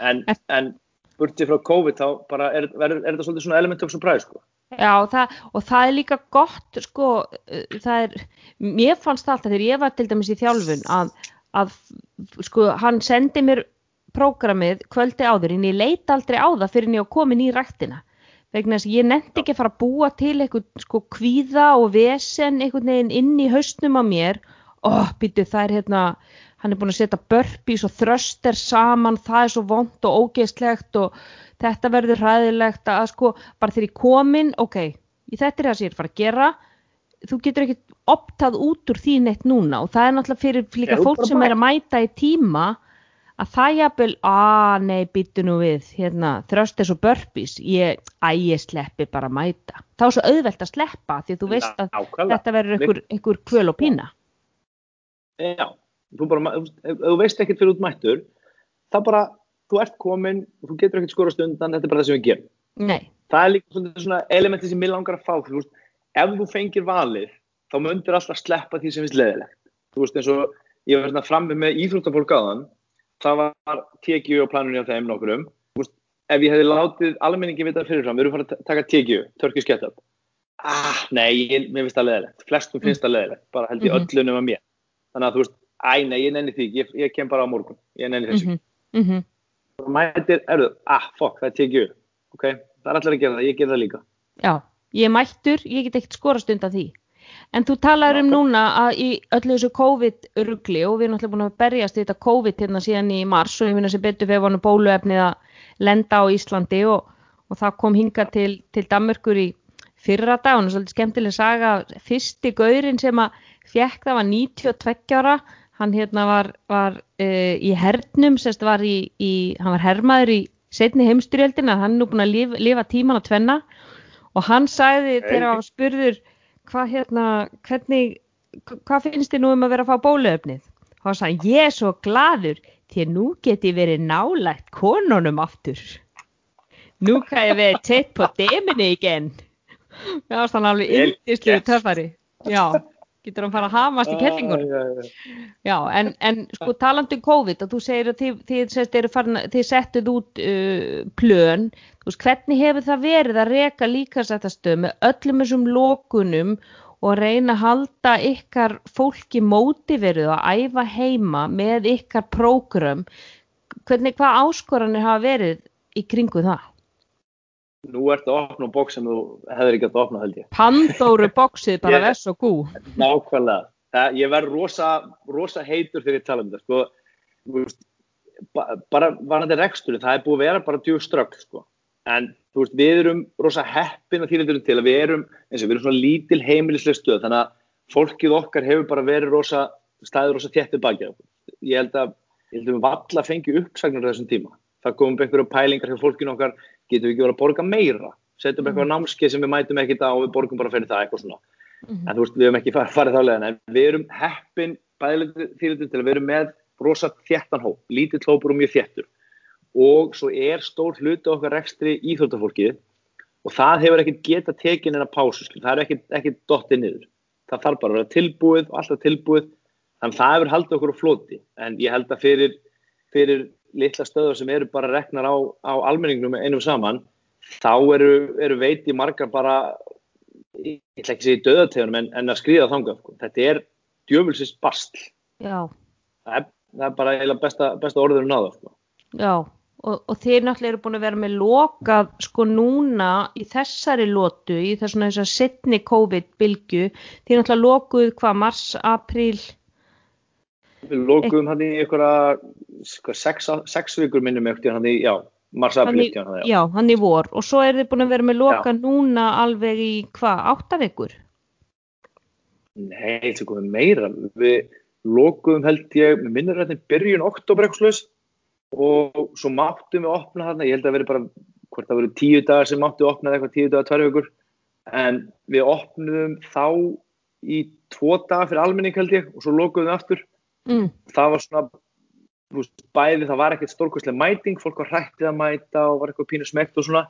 [0.00, 0.74] en, en
[1.20, 4.42] burtið frá COVID þá bara er, er, er þetta svolítið svona element of surprise sko.
[4.74, 7.10] Já það, og það er líka gott sko,
[7.84, 8.24] það er
[8.64, 11.12] mér fannst alltaf þegar ég var til dæmis í þjálfun að,
[11.54, 11.76] að
[12.48, 13.62] sko hann sendi mér
[14.14, 18.02] prógramið kvöldi áður en ég leita aldrei á það fyrir en ég komin í rættina
[18.54, 21.88] vegna þess að ég nefndi ekki að fara að búa til eitthvað sko kvíða og
[21.96, 24.38] vesen einhvern veginn inn í hausnum á mér
[24.86, 26.02] oh, býtu það er hérna
[26.64, 30.96] hann er búin að setja börpís og þröster saman, það er svo vond og ógeðslegt
[30.96, 31.18] og
[31.60, 34.78] þetta verður hræðilegt að sko, bara þegar ég komin ok,
[35.34, 36.54] þetta er það sem ég er fara að gera
[37.24, 37.76] þú getur ekki
[38.14, 41.54] optað út úr því neitt núna og það er náttúrulega fyrir líka fólk sem er
[41.54, 42.64] að mæta í tíma
[43.40, 48.62] að það jafnvel, að nei, býttu nú við, hérna, þröst þessu börpís, ég, að ég
[48.62, 49.80] sleppi bara að mæta.
[49.98, 52.36] Það er svo auðvelt að sleppa því að þú veist að Nákvæmlega.
[52.36, 54.06] þetta verður einhver kvöl og pína.
[55.42, 55.66] Já,
[56.18, 58.22] þú bara, ef þú veist ekkert fyrir út mættur,
[58.94, 59.22] þá bara,
[59.72, 62.48] þú ert komin, þú getur ekkert skorast undan, þetta er bara það sem við gerum.
[62.90, 65.70] Nei, Það er líka svona elementi sem ég langar að fá, þú veist,
[66.14, 67.30] ef þú fengir valið,
[67.72, 69.56] þá myndir alltaf sleppa því sem finnst leðilegt.
[69.94, 70.52] Þú veist, eins og
[70.86, 72.60] ég var svona frammi með íþróttafólk áðan,
[73.24, 75.94] það var TGU á planunni á þeim nokkurum, þú veist,
[76.30, 79.96] ef ég hefði látið almenningi vita fyrirfram, við erum farið að taka TGU, Turkish Get-Up,
[80.62, 84.04] ah, nei, ég, mér finnst það leðilegt, flestum finnst það leðilegt, bara held ég Mhm.
[84.04, 84.60] öllunum að mér.
[85.14, 87.76] Þannig að þú veist, æ, nei, ég nenni því, ég, ég kem bara á morgun,
[88.00, 88.56] ég nenni þessu.
[88.56, 89.24] mhm, mhm,
[89.82, 91.86] Þú mætir, erðu, ah, fuck, það er TGU,
[92.36, 92.44] ok,
[92.84, 94.02] það er allir að gera það, ég ger það líka.
[94.42, 94.52] já,
[94.94, 96.84] ég er mættur, ég get ekkert skorast undan því.
[97.56, 101.44] En þú talaður um núna að í öllu þessu COVID-rugli og við erum alltaf búin
[101.46, 104.42] að berjast í þetta COVID hérna síðan í mars og ég finna sem betur fyrir
[104.44, 105.34] vonu bóluefnið að
[105.88, 107.06] lenda á Íslandi og,
[107.48, 109.46] og það kom hinga til, til Danmörkur í
[110.04, 110.60] fyrra dag.
[110.60, 111.72] Og svolítið skemmtileg saga.
[112.04, 113.40] Fyrsti gaurinn sem að
[113.72, 115.36] fjekk það var 92 ára
[115.80, 120.40] hann hérna var, var uh, í hernum, sérst var í, í hann var hermaður í
[120.74, 123.58] setni heimstyrjöldina hann er nú búin að lifa, lifa tíman að tvenna.
[124.34, 125.26] Og hann sagði Ok.
[125.30, 126.20] þegar hann spurður
[126.70, 127.24] hvað hérna,
[127.66, 128.16] hvernig
[128.86, 130.62] hvað finnst þið nú um að vera að fá bóluefnið?
[131.02, 132.60] Og hann sagði, ég er svo gladur
[132.90, 135.80] því að nú get ég verið nálægt konunum aftur.
[137.04, 139.32] Nú kann ég verið teitt på deminni igen
[140.28, 141.66] það var þannig alveg gert.
[141.68, 142.06] töffari.
[142.50, 142.64] Já,
[143.24, 145.42] getur hann fara að hamast í kellingunum Ah, já, já.
[145.64, 149.08] Já, en, en sko talandi um COVID og þú segir að þið, þið, þið,
[149.54, 151.68] þið settuð út uh, plön,
[152.02, 156.56] þú veist, hvernig hefur það verið að reka líkasættastöð með öllum þessum lókunum
[157.04, 163.04] og reyna að halda ykkar fólki mótiveruð að æfa heima með ykkar prógram,
[163.88, 165.64] hvernig, hvað áskoranir hafa verið
[165.96, 166.73] í kringu það?
[167.92, 169.16] Nú ertu að opna bóks sem þú
[169.50, 170.46] hefur ekki að opna held ég.
[170.54, 172.52] Pandóru bóksið bara Ég- vess og gú.
[172.96, 173.68] Nákvæmlega.
[173.94, 174.88] Það, ég verð rosa,
[175.28, 176.64] rosa heitur þegar ég tala um þetta.
[176.64, 177.74] Sko,
[178.90, 181.36] bara varandi reksturinn, það er búið að vera bara djúg strögg.
[181.38, 181.66] Sko.
[182.06, 185.76] En veist, við erum rosa heppin að þýrleiturinn til að við erum, eins og við
[185.76, 187.22] erum svona lítil heimilislega stöð.
[187.22, 187.54] Þannig að
[187.94, 189.62] fólkið okkar hefur bara verið rosa,
[190.04, 191.26] staðið rosa á okkur.
[191.62, 192.14] Ég held að,
[192.52, 194.52] ég held að við valla fengi uppsagnur á þessum tíma.
[194.84, 196.52] Það komum einhverju pælingar hjá fólkinu okkar,
[196.90, 198.10] getum við ekki verið að borga meira.
[198.42, 201.22] Setjum eitthvað námskeið sem við mætum ekkert á og við borgum bara fyrir það eitthvað
[201.24, 201.38] svona
[201.84, 202.08] Mhm.
[202.08, 205.46] en þú veist, við hefum ekki farið, farið þá leiðan en við erum heppin bæðilega
[205.60, 209.06] þýrleitur til að við erum með rosa þéttan hóp, lítill hópur og mjög þéttur
[209.74, 212.76] og svo er stór hluti okkar rekstri íþróttafólkið
[213.44, 215.60] og það hefur ekkert geta tekin en að pásu, skil.
[215.60, 217.04] það er ekkert, ekkert dottið niður,
[217.50, 219.50] það þarf bara að vera tilbúið og alltaf tilbúið,
[220.00, 222.56] þannig það hefur haldið okkur á floti, en ég held að fyrir,
[223.12, 225.34] fyrir litla stöður sem eru bara reknar á,
[225.66, 227.02] á almenningnum einum saman,
[227.62, 229.74] þá eru, eru veiti margar bara
[230.62, 233.00] ég ætla ekki að segja í döðategunum en, en að skrýða þangað.
[233.00, 233.16] Sko.
[233.22, 233.60] Þetta er
[234.10, 235.02] djöfulsins bastl.
[235.42, 238.52] Það er, það er bara eiginlega besta, besta orður um náða.
[238.54, 238.74] Sko.
[239.20, 239.34] Já,
[239.84, 244.56] og, og þeir náttúrulega eru búin að vera með lokað sko núna í þessari lotu,
[244.56, 246.88] í þessuna þessar setni COVID-bylgu,
[247.26, 249.38] þeir náttúrulega lokuð hvað, mars, apríl,
[250.90, 252.36] Við lókuðum hann í einhverja
[252.88, 255.14] sko, sex, sex vikur minnum eftir hann í, já,
[255.56, 256.46] mars hann april í, eftir hann, já.
[256.50, 259.82] já, hann í vor, og svo eru þeir búin að vera með lokað núna alveg
[259.84, 261.14] í hvað, átta vikur?
[262.74, 264.10] Nei, þetta komið meira.
[264.40, 264.74] Við
[265.06, 268.02] lókuðum held ég, við minnum þetta byrjun oktober eitthvað
[268.74, 271.26] og svo máttum við opna hann, ég held að veri bara,
[271.70, 274.30] hvort það verið tíu dagar sem máttu opna eða eitthvað tíu dagar, tvær vikur,
[274.90, 275.20] en
[275.50, 276.66] við opnum þá
[277.44, 277.60] í
[277.94, 280.24] tvo dagar fyrir almenning held ég og svo lókuðum við aftur.
[280.68, 281.62] Mm, það var svona
[282.54, 286.30] veist, bæði, það var ekkert stórkvæslega mæting fólk var hrættið að mæta og var eitthvað
[286.32, 287.06] pínu smekt og svona.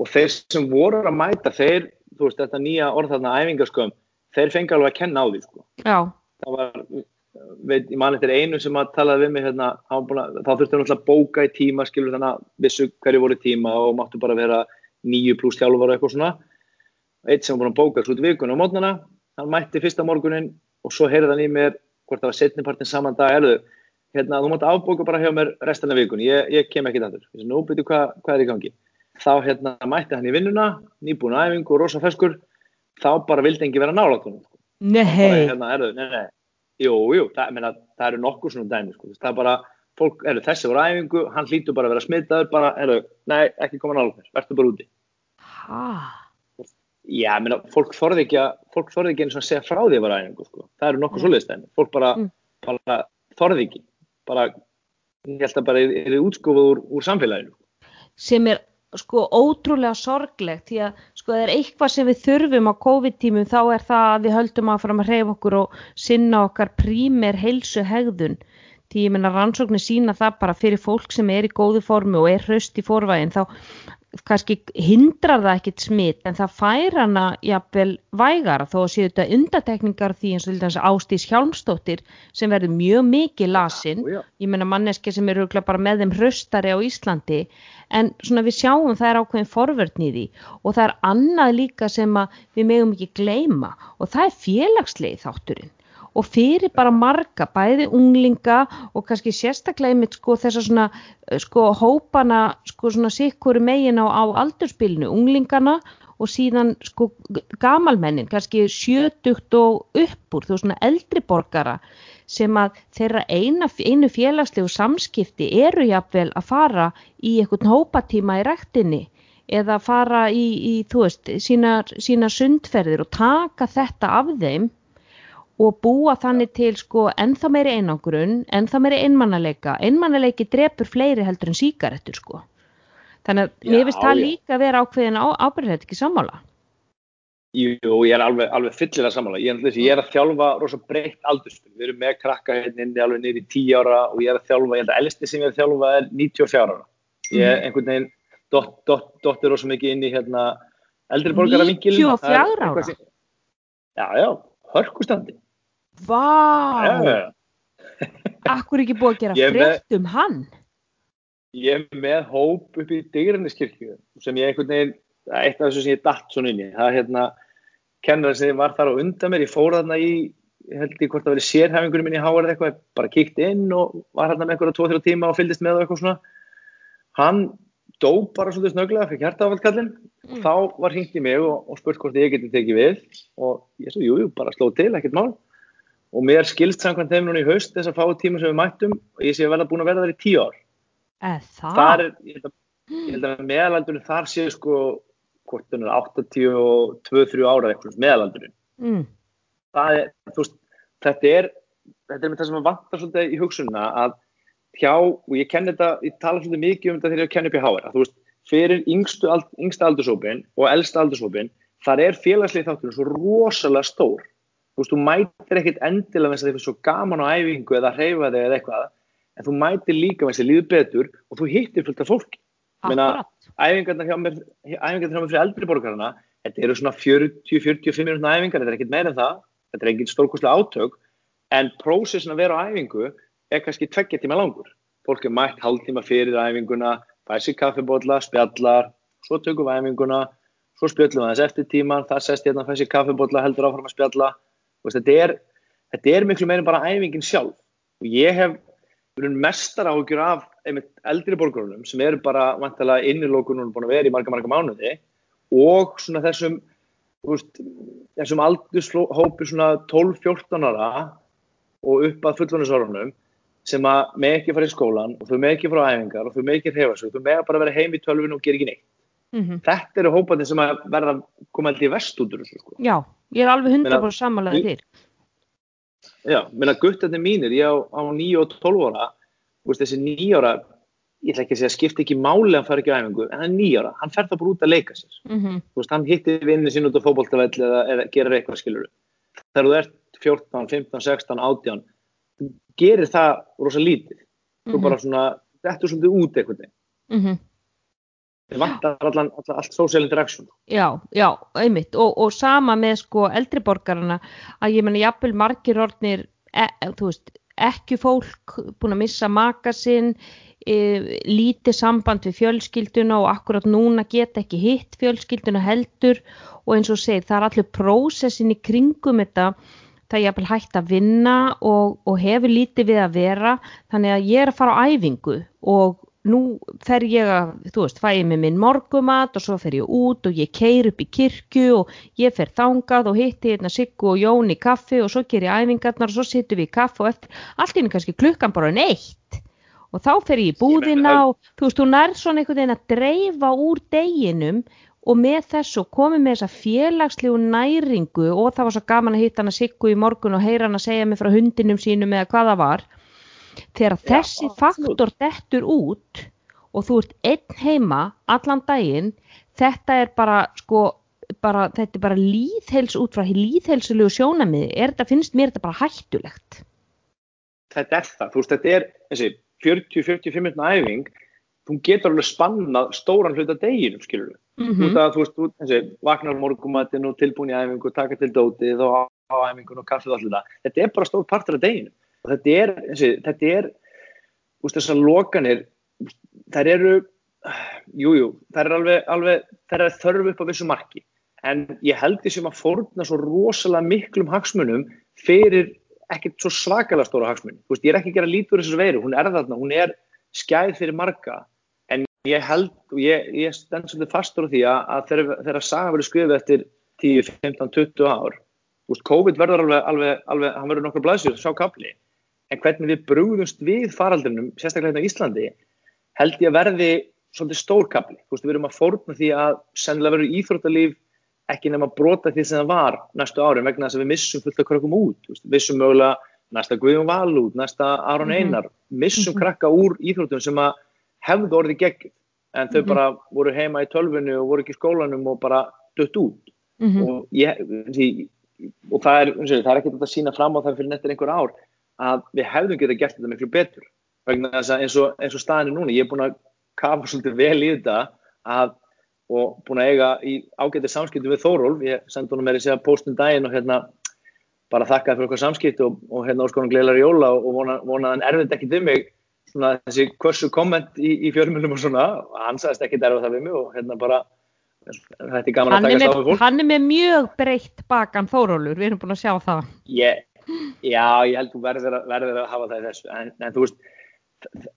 [0.00, 3.92] Og þeir sem voru að mæta þeir, þú veist, þetta nýja orð þarna æfingasköðum,
[4.34, 5.66] þeir fengi alveg að kenna á því sko.
[5.84, 5.98] já,
[6.42, 6.80] það var,
[7.70, 10.84] veit, ég man eftir einu sem að talaði við mig hérna, að, þá þurfti hann
[10.86, 14.38] alltaf að bóka í tíma skilur þannig að vissu hverju voru tíma og máttu bara
[14.38, 14.64] vera
[15.06, 16.34] nýju pluss þjálfur og eitthvað svona.
[17.28, 18.92] Eitt sem var búinn að bóka svo út vikuna á mótnana
[19.38, 20.52] hann mætti fyrsta morgunin
[20.84, 23.58] og svo heyrði hann í mér hvort það var setnipartin saman dag erðu,
[24.14, 27.44] hérna, þú mátt afbóka bara hjá mér restan af vikun, ég, ég kem ekki sé,
[27.44, 28.72] nú byrju hvað, hvað er í gangi?
[29.22, 30.66] Þá hérna mætti hann í vinnuna
[31.04, 32.38] nýbúin æfingu og rosa feskur
[33.02, 34.58] þá bara vildi engi vera nálátt honum sko.
[34.80, 36.26] nei, hérna, erðu, nei, nei,
[36.82, 39.14] jú, jú það, meina, það eru nokkur svona dæmi sko.
[39.14, 39.54] það er bara,
[39.98, 43.80] fólk, erðu, þessi voru æfingu hann hlýtur bara að vera smitaður bara, erðu, nei, ekki
[43.82, 44.88] koma nálátt mér, verður bara úti.
[45.64, 45.86] Ha,
[47.04, 49.98] Já, meina, fólk þorði ekki að, fólk þorði ekki eins og að segja frá því
[49.98, 50.68] að vera æfingu, sko.
[50.80, 51.24] Það eru nokkuð Mm.
[51.24, 51.66] svoleiðis dæmi.
[51.76, 52.30] Fólk bara, Mm.
[52.64, 53.04] bara
[53.36, 53.82] þorði ekki.
[54.26, 54.46] Bara
[55.28, 57.52] ég held að bara er, er útskofað úr, úr samfélaginu
[58.16, 58.58] sem er
[58.94, 63.74] sko ótrúlega sorglegt því að sko það er eitthvað sem við þurfum á COVID-tímum þá
[63.74, 67.82] er það að við höldum að fara að reyfa okkur og sinna okkar prímer heilsu
[67.82, 68.36] hegðun
[68.92, 72.30] því ég menna rannsóknir sína það bara fyrir fólk sem er í góðu formu og
[72.30, 73.48] er hraust í forvægin þá
[74.28, 79.26] kannski hindrar það ekkit smitt en það fær hana jafnvel vægara þó að séu þetta
[79.36, 84.04] undatekningar því eins og til dæmis Ástís Hjálmstóttir sem verður mjög mikið lasin.
[84.04, 84.20] Já, já.
[84.44, 87.40] ég menna manneski sem eru bara með þeim hraustari á Íslandi.
[87.90, 89.52] En svona við sjáum það er ákveðin
[90.18, 90.26] því.
[90.62, 95.24] Og það er annað líka sem að við megum ekki gleyma og það er félagslegi
[95.26, 95.73] þátturinn
[96.14, 98.60] og fyrir bara marga, bæði unglinga
[98.94, 103.98] og kannski sérstaklega einmitt sko þess að svona eh, sko hópana sko svona sikkuru megin
[103.98, 105.80] á, á aldurspilinu, unglingana
[106.22, 107.10] og síðan sko
[107.62, 111.80] gamalmennin, kannski sjötugt og uppur, þú svona eldri borgara
[112.30, 116.86] sem að þeirra eina, einu félagslegu samskipti eru jafnvel að fara
[117.20, 119.02] í einhvern hópatíma í rektinni
[119.58, 124.70] eða fara í, í þú veist, sína, sína sundferðir og taka þetta af þeim
[125.62, 131.52] og búa þannig til sko ennþá meiri einangrun, ennþá meiri einmannaleika, einmannaleiki drepur fleiri heldur
[131.52, 132.40] en síkaretur sko.
[133.24, 134.22] Þannig að mér finnst það já.
[134.24, 136.40] líka að vera ákveðin á, ábyrðið ekki sammála.
[137.54, 139.38] Jú, ég er alveg, alveg fyllilega sammála.
[139.38, 141.70] Ég er, ég er að þjálfa rosa breytt aldurspil.
[141.78, 144.74] Við erum með krakka hérna alveg niður í 10 ára og ég er að þjálfa,
[144.74, 146.76] ég held að elsti sem ég er að þjálfa er 94 ára.
[147.30, 148.08] Ég er einhvern veginn
[148.52, 150.44] dott, dott, dottir rosa mikið inn í hérna
[151.14, 152.72] eldri borgara 94 ára?
[153.94, 154.28] Já, já,
[154.74, 155.38] hörkustandi.
[156.02, 157.30] Vá,
[158.50, 160.38] akkur ekki búið að gera er frétt um hann.
[161.54, 164.94] Ég er með hóp upp í Digranniskirkju sem ég einhvern veginn,
[165.30, 166.70] er eitt af þessu sem ég datt svona inn í.
[166.74, 167.26] Það er hérna
[168.04, 170.10] kennari sem var þar á undan mér, ég fór þarna í,
[170.74, 174.32] held ég hvort það verið sérhæfingunum minn í eða eitthvað, bara kíkti inn og var
[174.32, 176.16] hérna með einhverja 2-3 tíma og fylgdist með og eitthvað svona.
[177.20, 177.44] Hann
[178.02, 180.40] dó bara svolítið snöglega, fyrir hjartaáfaldkallin Mm.
[180.40, 183.00] þá var hringt í mig og, og spurt hvort ég geti tekið við
[183.36, 185.34] og ég svo, jú, jú, bara sló til, ekkert mál
[186.14, 188.94] og mér skilst samkvæmt þeim núna í haust þess að fá tíma sem við mættum
[188.94, 190.60] og ég sé að verða búin að verða þar í tíu ár.
[191.78, 192.54] Þar er, ég held að,
[193.10, 194.78] held að meðalaldurinn þar séu sko
[195.50, 199.04] hvort hann er 82-3 ára eitthvað, meðalaldurinn Mm.
[199.70, 200.54] það er, þú veist,
[201.04, 201.46] þetta er
[202.10, 204.16] þetta er með það sem að vantar svolítið í hugsunna að
[204.80, 207.54] hjá, og ég kenni þetta ég tala svolítið mikið um þetta þegar ég kenni upp
[207.54, 208.16] í HR að þú veist,
[208.50, 209.30] fyrir yngstu,
[209.62, 211.52] yngsta aldursópin og elsta aldursópin
[211.86, 214.26] þar er félagslið þátturinn svo rosalega stór
[214.74, 217.78] þú veist, þú mætir ekkit endilega með þess að þið finnst svo gaman á æfingu
[217.78, 218.86] eða hreyfa þig eða eitthvað
[219.34, 222.12] en þú mætir líka með þess að líður betur og þú hittir fullt af
[222.84, 223.24] Akkurat.
[223.56, 224.34] æfingarnar hjá mér
[225.08, 226.10] fyrir eldri borgarna
[226.44, 229.38] þetta eru svona 40-45 minútna æfingar þetta er ekkit meira en það,
[229.72, 230.98] þetta er engin stórkostlega átök
[231.56, 233.08] en prósessin að vera á æfingu
[233.54, 234.68] er kannski tveggja tíma langur.
[235.06, 238.90] Fólk er mætt hálftíma fyrir æfinguna fæ sér kaffibólla, spjallar
[239.24, 240.20] svo tökum við æfinguna
[240.78, 243.94] svo spjöllum við aðeins eftir tíman, það sest hérna fæ sér kaffibólla, heldur áfram að
[243.94, 244.32] spjalla
[244.84, 245.34] veist, þetta, er,
[245.94, 247.56] þetta er miklu meira bara æfingin sjálf.
[248.02, 248.58] Og ég hef
[249.18, 254.10] verið mestar áhugjur af einmitt eldri borgarunum sem eru bara vantilega innilokunum búin að vera
[254.10, 254.96] í marga marga mánuði.
[255.54, 256.58] Og svona þessum
[257.28, 257.60] veist,
[258.18, 260.88] þessum aldurshópi svona 12-14 ára
[261.84, 263.12] og upp að fullónisárunum
[263.68, 266.34] sem að með ekki fara í skólan og þau með ekki fara á æfingar og
[266.34, 268.68] þau með ekki hrefa sig þau með bara vera heim í tölvinu og gera ekki
[268.68, 268.84] neitt.
[269.34, 272.60] Mm þetta eru hópandi sem að verða að koma held í vest út úr þessu
[272.60, 272.76] sko.
[272.78, 272.96] Já,
[273.34, 274.84] ég er alveg 100% Meina- sammálaðið þér.
[276.24, 279.10] Já, menna guttarnir mínir, ég á, á 9 og 12 ára,
[279.68, 280.52] veist, þessi 9 ára,
[281.24, 283.50] ég ætla ekki að segja, skipti ekki máli hann fara ekki á æfingu, en hann
[283.50, 285.18] er 9 ára, hann fer það bara út að leika sér.
[285.28, 285.40] Mm
[285.72, 288.86] Þú veist, hann hittir vinni sín út á fótboltavell eða, eða gerir eitthvað skilur.
[289.52, 291.84] Þegar þú ert 14, 15, 16, 18,
[292.38, 294.20] þú gerir það rosa lítið.
[294.64, 295.24] Þú bara svona,
[295.64, 296.70] þetta er svolítið út eitthvað.
[297.20, 297.38] -hmm.
[298.52, 300.48] Þið vantar allan, allan, allt social interaction.
[300.68, 301.96] Já, já, einmitt.
[301.96, 304.18] Og, og sama með sko eldriborgarana
[304.60, 306.66] að ég menna jafnvel margir orðnir e,
[306.98, 310.12] þú veist, ekki fólk búin að missa maka sinn
[310.66, 310.76] e,
[311.28, 316.20] lítið samband við fjölskylduna og akkurat núna geta ekki hitt fjölskylduna heldur.
[316.64, 319.54] Og eins og segir það er allir prósessin í kringum þetta.
[320.04, 323.58] Það er jafnvel hægt að vinna og, og hefur lítið við að vera.
[323.88, 326.40] Þannig að ég er að fara á æfingu og nú
[326.84, 330.24] fer ég að, þú veist, fæ ég með minn morgumat og svo fer ég út
[330.28, 334.22] og ég keir upp í kirkju og ég fer þangað og hitti hérna Siggu og
[334.22, 337.10] Jón í kaffi og svo ger ég æfingarnar og svo sittum við í kaffi og
[337.12, 339.42] eftir, allt inn kannski klukkan bara neitt
[339.94, 342.88] og þá fer ég í búðina og þú veist, þú nær svona einhvern veginn að
[342.94, 344.64] dreifa úr deginum
[345.04, 349.44] og með þessu komið með þessa félagslegu næringu og það var svo gaman að hitta
[349.44, 352.62] hana Siggu í morgun og heyra hana segja mig frá hundinum sínum eða hvað það
[352.64, 352.86] var
[353.76, 356.26] þegar þessi faktor dettur út
[356.74, 359.12] og þú ert einn heima allan daginn
[359.58, 360.86] þetta er bara sko
[361.44, 365.80] bara, þetta er bara líðhels út frá líðhelsulegu sjónamiði er þetta, finnst mér þetta bara
[365.82, 366.62] hættulegt?
[367.74, 369.30] Þetta er það, þú veist, þetta er þessi
[369.64, 371.06] 40-45 minna æfing
[371.64, 375.34] þú getur alveg spannað stóran hluta deginum, skilur við mm þú veist að þú veist,
[375.34, 379.88] þú, þessi, vaknar morgumatinn og tilbúin í æfingu, taka til dótið og á, æfingun og
[379.88, 381.90] kaffið og allir það þetta er bara stór partur af deginu
[382.24, 383.70] og þetta er, þessi, þetta er
[384.64, 385.64] veist, þessar lokanir
[386.54, 386.92] þær eru
[387.92, 391.02] jújú, jú, þær eru alveg, alveg þær eru þörfu upp á vissu marki.
[391.44, 394.86] En ég held því sem að fórna svo rosalega miklum hagsmunum
[395.20, 395.74] fyrir
[396.12, 399.28] ekkert svo svakalega stóra hagsmunum ég er ekki að gera lítur þessar veiru, hún er
[399.32, 399.92] þarna hún er
[400.36, 401.42] skæð fyrir marga.
[401.92, 405.68] En ég held og ég, ég stend svolítið fastur á því að, að þegar, þegar
[405.68, 406.64] saga verður skrifið eftir
[407.04, 408.40] 10, 15, 20 ár
[409.04, 411.92] COVID verður alveg, alveg, alveg hann verður nokkur blæsir, sá kapli
[412.54, 415.46] en hvernig við brúðumst við faraldrinum sérstaklega hérna á Íslandi
[416.20, 416.90] held ég að verði
[417.34, 420.94] svolítið stór kapli þú veist, við erum að fórna því að sennilega verður íþróttalíf
[421.52, 424.44] ekki nema að brota því sem það var næstu árin vegna þess að við missum
[424.44, 426.14] fullt af krökkum út, þú veist, vissum mögulega
[426.54, 428.36] næsta Guðjón Val út, næsta Aron Mhm.
[428.38, 428.70] Einar.
[428.90, 429.40] Missum Mhm.
[429.40, 430.74] krakka úr íþróttum sem að
[431.26, 432.10] hefðu orðið gegn
[432.54, 432.86] en þau Mhm.
[432.86, 435.66] bara voru heima í tölvinu og voru ekki í skólanum og bara
[435.98, 436.38] dött út.
[436.80, 437.58] Mm og, ég,
[437.90, 438.28] því,
[438.92, 441.50] og það er, er ekki þetta að sína fram á það fyrir nettir einhver ár
[442.02, 443.90] að við hefðum getað gert þetta miklu betur.
[444.28, 446.38] Vegna þess að eins og, eins og staðin er núna ég er búin að
[446.80, 447.98] kafa svolítið vel í þetta
[448.54, 448.76] að,
[449.34, 451.84] og búin að eiga í ágætið samskiptum við Þórólf.
[451.86, 453.84] Ég sendi honum með því að postum daginn og hérna
[454.72, 458.16] bara þakkaði fyrir okkar samskipt og, og hérna óskonum gleilar jóla og vona, vona að
[458.16, 459.04] hann erfitt ekki til mig
[459.52, 462.06] svona þessi hversu komment í, í fjölmjölum og svona,
[462.46, 464.22] hann sagðist ekki derfa það við mig og hérna bara
[464.88, 466.40] þetta er gaman að er taka við fólk.
[466.42, 469.68] hann er með mjög breytt bakan Þórólur, við erum búin að sjá það.
[469.94, 470.24] Ég,
[470.94, 473.08] já, ég held þú verður að, verður að hafa það í þessu.
[473.14, 474.68] En, en þú veist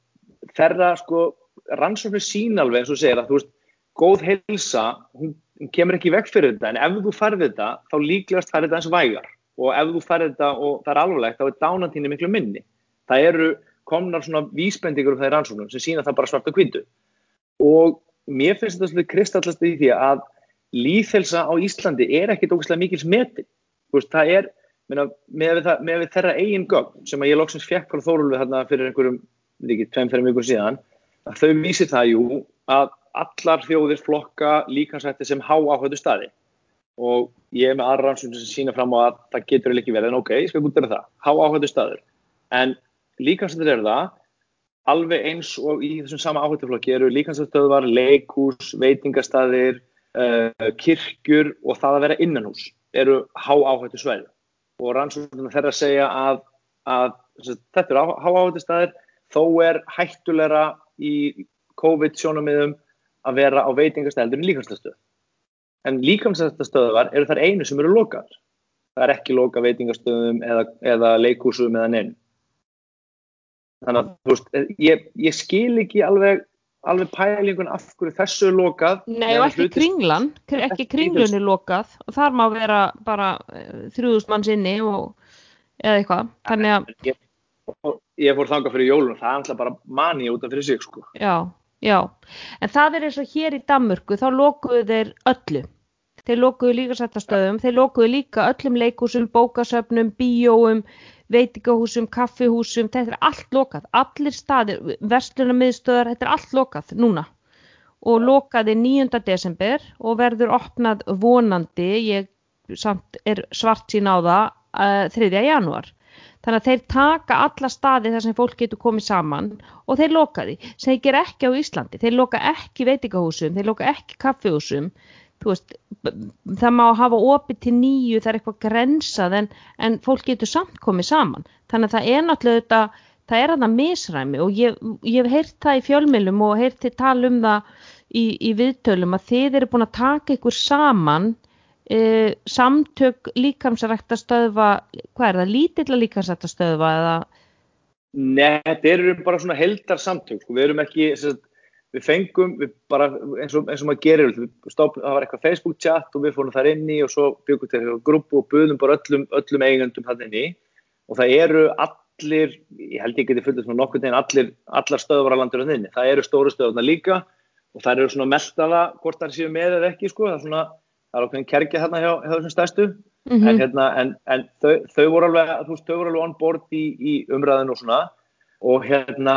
[0.58, 1.24] þeirra sko
[1.82, 3.52] rannsóknir sín alveg eins og segir að þú veist
[3.98, 4.86] góð heilsa,
[5.18, 6.72] hún, hún kemur ekki vekk fyrir þetta.
[6.72, 9.30] En ef þú færð þetta þá líklegast færð þetta eins vægar.
[9.58, 12.64] Og ef þú færð þetta og það er alvarlegt þá er dánantíni miklu minni.
[13.10, 13.50] Það eru
[13.88, 16.84] komnar svona vísbendingur um það í rannsóknum sem sína það bara svart og hvítu.
[17.64, 20.24] Og mér finnst þetta svolítið kristallast í því að
[20.76, 23.48] líðhelsa á Íslandi er ekkit ógæslega mikils metin.
[23.88, 24.50] Þú veist, það er
[24.92, 28.90] með, með við þeirra eigin gögn sem að ég loksins fekk frá Þórulvi þarna fyrir
[28.90, 29.20] einhverjum,
[29.64, 30.80] veit ekki, tveim, fyrir vikur síðan
[31.28, 36.30] að þau vísi það jú að allar þjóðir flokka líkansætti sem há áhættu staði.
[36.98, 40.12] Og ég er með aðra rannsóknir sem sína fram á að það getur ekki verið
[40.12, 42.00] en ok, ég skal gútera það, há áhættu staður.
[42.56, 42.78] En
[43.22, 44.08] líkansættir eru það
[44.88, 49.82] alveg eins og í þessum sama áhættuflokki eru líkansættstöðvar, leikús, veitingastæðir
[50.16, 54.28] uh, kirkjur og það að vera innanhús eru há áhættu svæði
[54.78, 56.42] og rannsóknir þeirra segja að,
[56.88, 57.14] að
[57.76, 58.96] þetta eru há áhættu staðir
[59.34, 60.66] þó er hættulegra
[60.98, 61.14] í
[61.82, 62.76] COVID sjónamiðum
[63.28, 64.96] að vera á veitingastæðir en líkansættstöð
[65.88, 68.28] en líkansættstöðvar eru þar einu sem eru lokar
[68.98, 72.14] það er ekki loka veitingastöðum eða, eða leikúsum eða neinn
[73.86, 74.48] þannig að veist,
[74.82, 76.42] ég, ég skil ekki alveg,
[76.92, 81.40] alveg pælingun af hverju þessu er lokað Nei, og ekki hlutir- kringlan, kr- ekki kringlunni
[81.44, 81.94] lokað.
[82.08, 83.30] Og þar má vera bara
[83.96, 85.14] þrjúðust manns inni og
[85.84, 87.16] eða eitthvað, þannig að ég,
[87.84, 90.82] og ég fór þangað fyrir jólun það er alltaf bara mani út af fyrir sig
[90.82, 91.04] sko.
[91.20, 91.36] já,
[91.84, 92.00] já,
[92.62, 95.62] en það er eins og hér í Danmörku, þá lokuðu þeir öllu,
[96.26, 100.82] þeir lokuðu líka sættastöðum, þeir lokuðu líka öllum leikúsum, bókasöfnum, bíóum
[101.34, 107.26] veitingahúsum, kaffihúsum þetta er allt lokað, allir staðir verslunarmiðstöðar, þetta er allt lokað núna
[108.08, 109.22] og lokaði 9.
[109.26, 112.30] desember og verður opnað vonandi, ég
[112.76, 115.30] samt er svart sín á það uh, 3.
[115.48, 115.92] janúar
[116.46, 119.50] þannig að þeir taka alla staði þar sem fólk getur komið saman
[119.86, 123.70] og þeir loka því, sem þeir gera ekki á Íslandi þeir loka ekki veitingahúsum, þeir
[123.72, 124.92] loka ekki kaffihúsum
[125.46, 125.76] veist,
[126.58, 130.80] það má hafa opið til nýju, það er eitthvað grensað en, en fólk getur samt
[130.84, 131.46] komið saman.
[131.72, 132.82] Þannig að það er náttúrulega þetta
[133.28, 136.96] það er þarna misræmi og ég, ég hef heyrt það í fjölmjölum og heyrt þið
[137.02, 137.72] tala um það
[138.08, 141.34] í, í viðtölum að þið eru búin að taka ykkur saman
[141.92, 142.00] e,
[142.48, 144.70] samtök líkamsræktastöðva
[145.18, 147.18] hvað er það, lítilla líkamsræktastöðva eða?
[148.18, 151.44] Nei, þetta eru bara svona heldar samtök við erum ekki sagt,
[151.96, 153.08] við fengum við bara
[153.42, 154.34] eins og, eins og maður gerir
[154.74, 157.72] stopp, það var eitthvað Facebook chat og við fórum þar inn í og svo byggum
[157.72, 160.46] til grúpu og buðum bara öllum, öllum eigundum það inn í
[161.08, 165.38] og það eru allir ég held ég geti fullið svona nokkur teginn allir, allar stöðvar
[165.38, 167.22] á landur inn það eru stóru stöðvarna líka
[167.78, 170.28] og það eru svona meldala hvort það séu með eða ekki sko.
[170.28, 170.64] það er svona,
[171.12, 172.88] það er okkur kerkja hérna hjá, hjá þessum stærstu.
[173.28, 176.36] Mm en, hérna, en, en þau, þau voru alveg þú veist, þau voru alveg on
[176.40, 177.98] board í, í umræðinu og svona.
[178.64, 179.34] Og hérna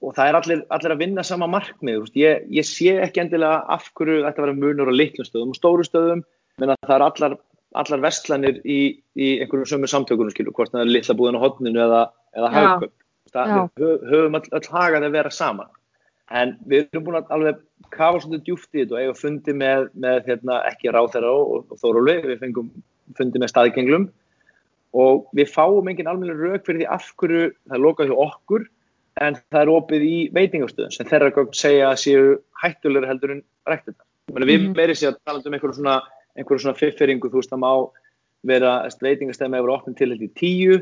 [0.00, 3.90] og það er allir, allir að vinna sama markmið ég, ég sé ekki endilega af
[3.98, 6.22] hverju þetta verður munur á litlum stöðum og stóru stöðum,
[6.60, 7.36] menn að það er allar,
[7.82, 8.80] allar vestlanir í,
[9.16, 12.00] í einhverjum sömu samtökunum, skilur, hvort það er litla búðin á hodninu eða,
[12.36, 12.52] eða
[13.76, 15.70] við höfum all, all hagað að vera saman.
[16.30, 19.88] En við erum búin að alveg kafa svolítið djúft í þetta og eiga fundi með,
[19.98, 22.68] með hérna, ekki ráþæra og, og þóróli, við fengum
[23.18, 24.10] fundi með staðgenglum.
[24.94, 28.68] Og við fáum engin almenna rauk fyrir því af hverju það er lokað hjá okkur
[29.20, 33.42] en það er opið í veitingastöðum sem þeirra gögn segja að séu hættulegur heldur en
[33.68, 34.06] rættir það.
[34.30, 34.70] Við mm.
[34.78, 35.96] meiri séu að tala um einhverju svona,
[36.38, 37.72] einhverju svona fifferingu, þú veist það má
[38.48, 40.80] vera veitingastöðum að vera opnum til þetta í tíu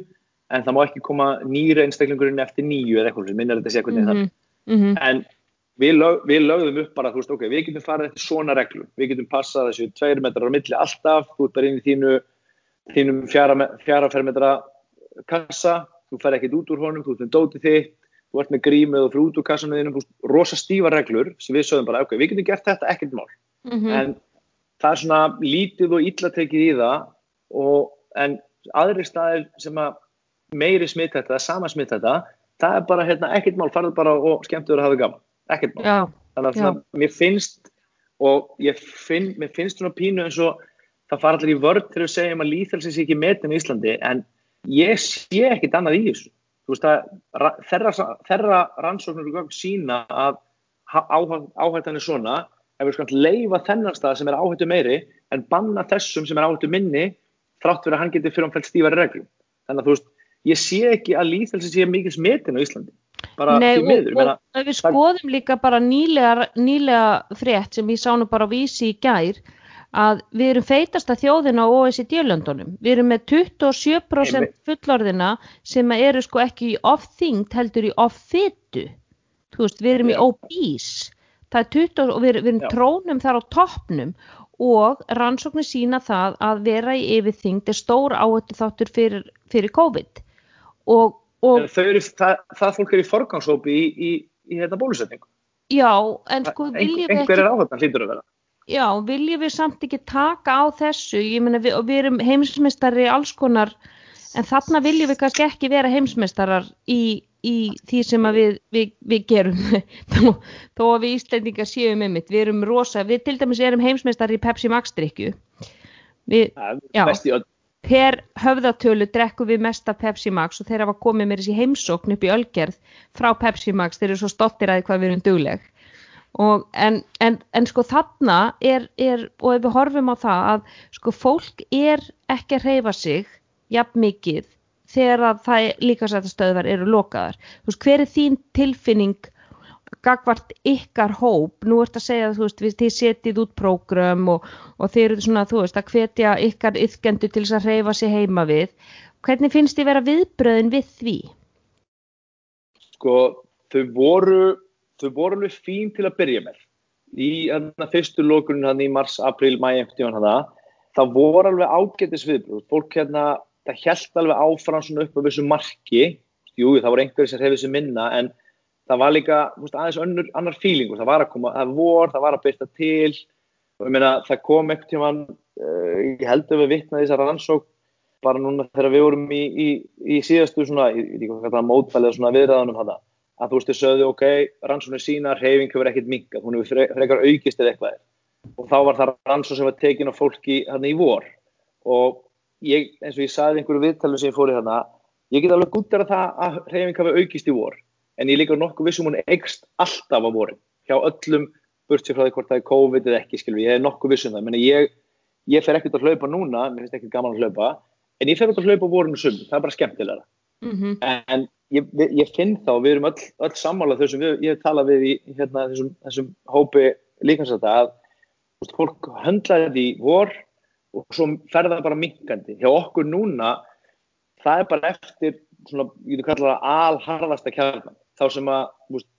[0.54, 3.74] en það má ekki koma nýra einstaklingurinn eftir nýju eða eitthvað sem minnir þetta að
[3.74, 4.30] segja hvernig mm -hmm.
[4.72, 4.94] mm -hmm.
[5.08, 5.24] en
[5.78, 8.86] við, lög, við lögðum upp bara, þú veist, ok, við getum farið eftir svona reglu,
[8.96, 12.20] við getum passað þessu tveir metrar á milli alltaf, þú ert bara inn í þínu
[12.94, 14.62] þínum fjara fermetra
[15.26, 17.92] kassa, þú fer ekkert út úr honum, þú ert með dótið þitt
[18.32, 21.88] þú ert með grímið og fyrir út úr kassanuðinum rosa stífa reglur sem við sögum
[21.88, 23.28] bara ok, við getum gert þetta ekkert mál.
[23.64, 23.94] Mm -hmm.
[24.00, 24.16] en
[24.80, 27.06] það er svona lítið og illatekið í það
[27.50, 28.38] og, en
[28.74, 29.96] aðri staðir sem að
[30.54, 32.22] meiri smitt þetta, sama smitt þetta
[32.60, 35.20] það er bara hérna, ekkert mál, farðu bara og skemmtuður að hafa gaman,
[35.54, 35.84] ekkert mál.
[35.84, 35.98] Já,
[36.34, 37.70] þannig að svona, mér finnst
[38.18, 40.58] og ég finn, mér finnst svona pínu eins og
[41.10, 43.60] það fara allir í vörð til að segja um að líþelsi sé ekki metin í
[43.60, 44.24] Íslandi en
[44.68, 46.32] ég sé ekkit annað í þessu
[46.68, 47.92] þú veist að þeirra,
[48.28, 50.36] þeirra rannsóknur og gögn sína að
[50.92, 52.34] áhættan er svona
[52.78, 54.98] ef við sko leifa þennan stað sem er áhættu meiri
[55.32, 57.08] en banna þessum sem er áhættu minni
[57.64, 59.26] þrátt fyrir að hann getur fyrir umfælt stífari reglum.
[59.66, 60.08] Þannig að þú veist,
[60.48, 62.92] ég sé ekki að líðhelsi sé mikil smetin á Íslandi.
[63.38, 64.18] Bara Nei, því miður.
[64.18, 68.52] Og, og við skoðum líka bara nýlega, nýlega frétt sem ég sá nú bara á
[68.52, 69.40] vísi í gær
[69.96, 72.74] að við erum feitasta þjóðina á OECD-löndunum.
[72.84, 75.30] Við erum með 27% fullorðina
[75.64, 77.94] sem eru sko ekki í off-þyngd heldur í
[79.58, 81.14] veist, við erum í obese.
[81.48, 82.68] Það er 20 og við, við erum Já.
[82.74, 84.12] trónum þar á toppnum
[84.58, 90.22] og rannsóknir sína það að vera í yfirþyngd er stór áhættu þáttur fyrir, fyrir COVID.
[90.92, 91.16] Og,
[91.46, 94.10] og eru, það, það fólk er í forgangshópi í, í,
[94.52, 95.28] í hérna bólusetningu.
[95.72, 95.92] Já,
[96.32, 97.22] en sko viljum við ekki...
[97.22, 98.26] Einhver er áhættan hlýtur að vera.
[98.68, 103.32] Já, viljum við samt ekki taka á þessu, ég meina við, við erum heimsmeistari alls
[103.36, 103.72] konar,
[104.36, 107.56] en þarna viljum við kannski ekki vera heimsmeistarar í, í
[107.88, 109.62] því sem við, við, við gerum,
[110.12, 110.34] þó,
[110.76, 114.42] þó að við Íslandingar séum um við erum rosa, við til dæmis erum heimsmeistari í
[114.44, 115.32] Pepsi Max drikju,
[116.28, 117.40] já,
[117.88, 122.28] per höfðatölu drekkum við mesta Pepsi Max og þeir hafa komið með þessi heimsókn upp
[122.28, 122.76] í Ölgerð
[123.16, 125.68] frá Pepsi Max, þeir eru svo stoltir að hvað við erum dugleg
[126.38, 130.68] En, en, en sko þarna er, er, og ef við horfum á það að
[130.98, 133.32] sko fólk er ekki að reyfa sig
[133.72, 134.46] jafn mikið
[134.88, 137.40] þegar að það líka sætt að stöðvar eru lokaðar.
[137.64, 139.30] Þú veist, hver er þín tilfinning
[140.04, 141.66] gagvart ykkar hóp?
[141.66, 144.46] Nú ert að segja þú veist, þið setið út prógram og,
[144.78, 148.14] og þeir eru svona, þú veist, að hvetja ykkar yfkendu til þess að reyfa sig
[148.14, 148.72] heima við.
[149.26, 151.18] Hvernig finnst þið vera viðbröðin við því?
[152.94, 153.18] Sko,
[153.72, 154.42] þau voru
[155.00, 156.58] þau voru alveg fín til að byrja með.
[157.16, 159.70] Í hérna, fyrstu lókunum hérna, í mars, april, mæ,
[160.96, 163.24] það voru alveg ágættis viðbrúð fólk hérna,
[163.68, 166.04] það held alveg áfram svona upp á þessu marki.
[166.58, 168.30] Jú, það voru einhverjir sem hefði þessu minna en
[168.88, 172.24] það var líka veist, aðeins önnur, annar fílingur, það var að koma, það vor það
[172.24, 173.12] var að byrta til.
[173.78, 177.68] Ég meina það kom ekkert tíma uh, ég held að við vittnaði þessar rannsók
[178.26, 179.68] bara núna þegar við vorum í, í,
[180.16, 182.98] í síðastu svona, í, í mótfælið svona viðræðanum hana
[183.38, 184.24] að þú veist þau sögðu ok,
[184.70, 187.98] rannsónu sína, reyfing hefur ekkert minkað, hún hefur frekar aukist eða eitthvað.
[188.56, 191.26] Og þá var það rannsón sem var tekin á fólki hann í vor.
[191.86, 192.22] Og
[192.66, 194.80] ég, eins og ég sagði einhverju viðtælu sem ég fór í þarna,
[195.34, 197.78] ég get alveg gúttar að það að reyfing hefur aukist í vor.
[198.18, 200.58] En ég líka nokkuð vissum hún eikst alltaf á vorin,
[200.88, 201.46] hjá öllum
[201.88, 204.48] burtsið frá því hvort það er COVID eða ekki, skilvi, ég er nokkuð vissum það,
[204.48, 204.90] menn ég,
[205.48, 207.70] ég fer ekkert að hlaupa núna, mér finnst ekkert gaman að hlaupa
[208.18, 210.24] en ég fer ekkert að hlaupa á vorinu sum, það er bara skemmtilega
[210.64, 210.94] mm -hmm.
[211.32, 214.92] en ég, ég finn þá, við erum öll, öll sammálað þessum við, ég hef talað
[214.92, 216.84] við í hérna, þessum, þessum hópi
[217.28, 217.90] líkansæta að
[218.62, 220.32] veist, fólk höndlaði því vor
[220.96, 222.56] og svo ferða bara minkandi.
[222.60, 223.58] Hjá okkur núna,
[224.44, 225.38] það er bara eftir,
[225.68, 228.64] svona, ég getur kallað að alharðasta kjarnan, þá sem að
[228.96, 229.10] veist,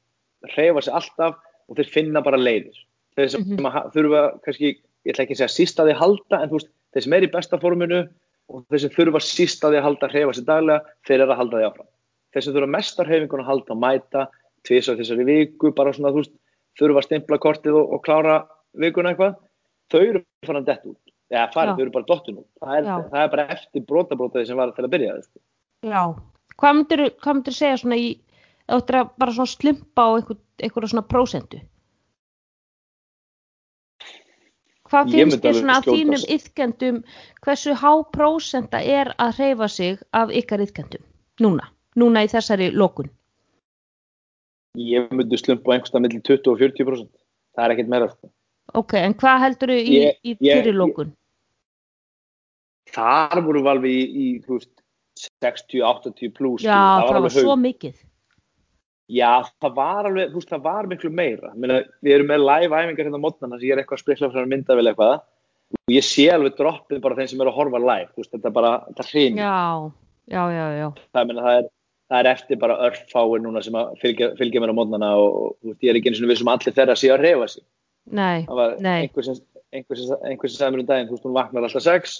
[0.55, 1.37] reyfa sig alltaf
[1.69, 2.85] og þeir finna bara leiðir.
[3.17, 3.93] Þeir sem mm -hmm.
[3.93, 4.73] þurfa, kannski,
[5.05, 7.31] ég ætla ekki að segja síst að því halda, en veist, þeir sem er í
[7.31, 8.01] besta forminu
[8.49, 11.41] og þeir sem þurfa síst að því halda að reyfa sig daglega, þeir eru að
[11.43, 11.89] halda því áfram
[12.33, 14.25] þeir sem þurfa mestar hefingun að halda að mæta
[14.67, 16.33] tviðs á þessari viku, bara svona þú veist,
[16.79, 18.39] þurfa að stimpla kortið og, og klára
[18.79, 19.37] vikuna eitthvað,
[19.91, 20.99] þau eru farin dett út,
[21.31, 24.59] eða farið, þau eru bara dottun út, það er, það er bara eftir brotabrótaði sem
[24.59, 25.25] var til að byrja það.
[25.27, 25.43] Sko.
[25.89, 26.03] Já,
[26.59, 28.13] hvað myndir þú segja svona í,
[28.69, 31.61] áttur að bara svona slumpa á einhver, einhverja svona prósentu?
[34.89, 36.95] Hvað finnst þér svona skjóta þínum yðkendum
[37.45, 41.03] hversu há prósenta er að hreyfa sig af ykkar yðkendum
[41.43, 41.67] núna,
[41.99, 43.09] núna í þessari lokun
[44.79, 47.07] Ég myndi slumpa einhverstað millir 20 og 40%.
[47.57, 48.07] Það er ekkert meira.
[48.13, 48.29] sko.
[48.77, 51.13] ok, en hvað heldur í, Ég- í ég- fyrir lokun
[52.89, 54.71] Þar voru við alveg í, í þú veist,
[55.43, 56.63] 60, 80 pluss.
[56.63, 57.59] já, það var, alveg svo haug.
[57.65, 57.97] mikið
[59.09, 59.31] Já,
[59.61, 61.49] það var alveg, þú veist, það var miklu meira.
[61.57, 64.29] Meina, við erum með live æfingar hérna á mótnana sem ég er eitthvað að sprikla
[64.35, 68.09] frá myndavel eitthvað og ég sé alveg droppið bara þeim sem eru að horfa live,
[68.13, 69.35] þú veist, þetta er bara, þetta hrein.
[69.41, 69.91] já,
[70.29, 71.67] já, já, já Það, meina, það, er,
[72.09, 75.91] það er eftir bara örfáir núna sem fylgja, fylgja mér á mótnana og, og ég
[75.91, 77.63] er ekki eins og við sem allir þeirra séu að reyfa sig.
[78.09, 78.97] nei, Það var Nei.
[79.03, 79.37] einhver sem,
[79.73, 82.17] einhver, sem, einhver sem sagði mér um daginn, þú veist, hún vaknar alltaf sex,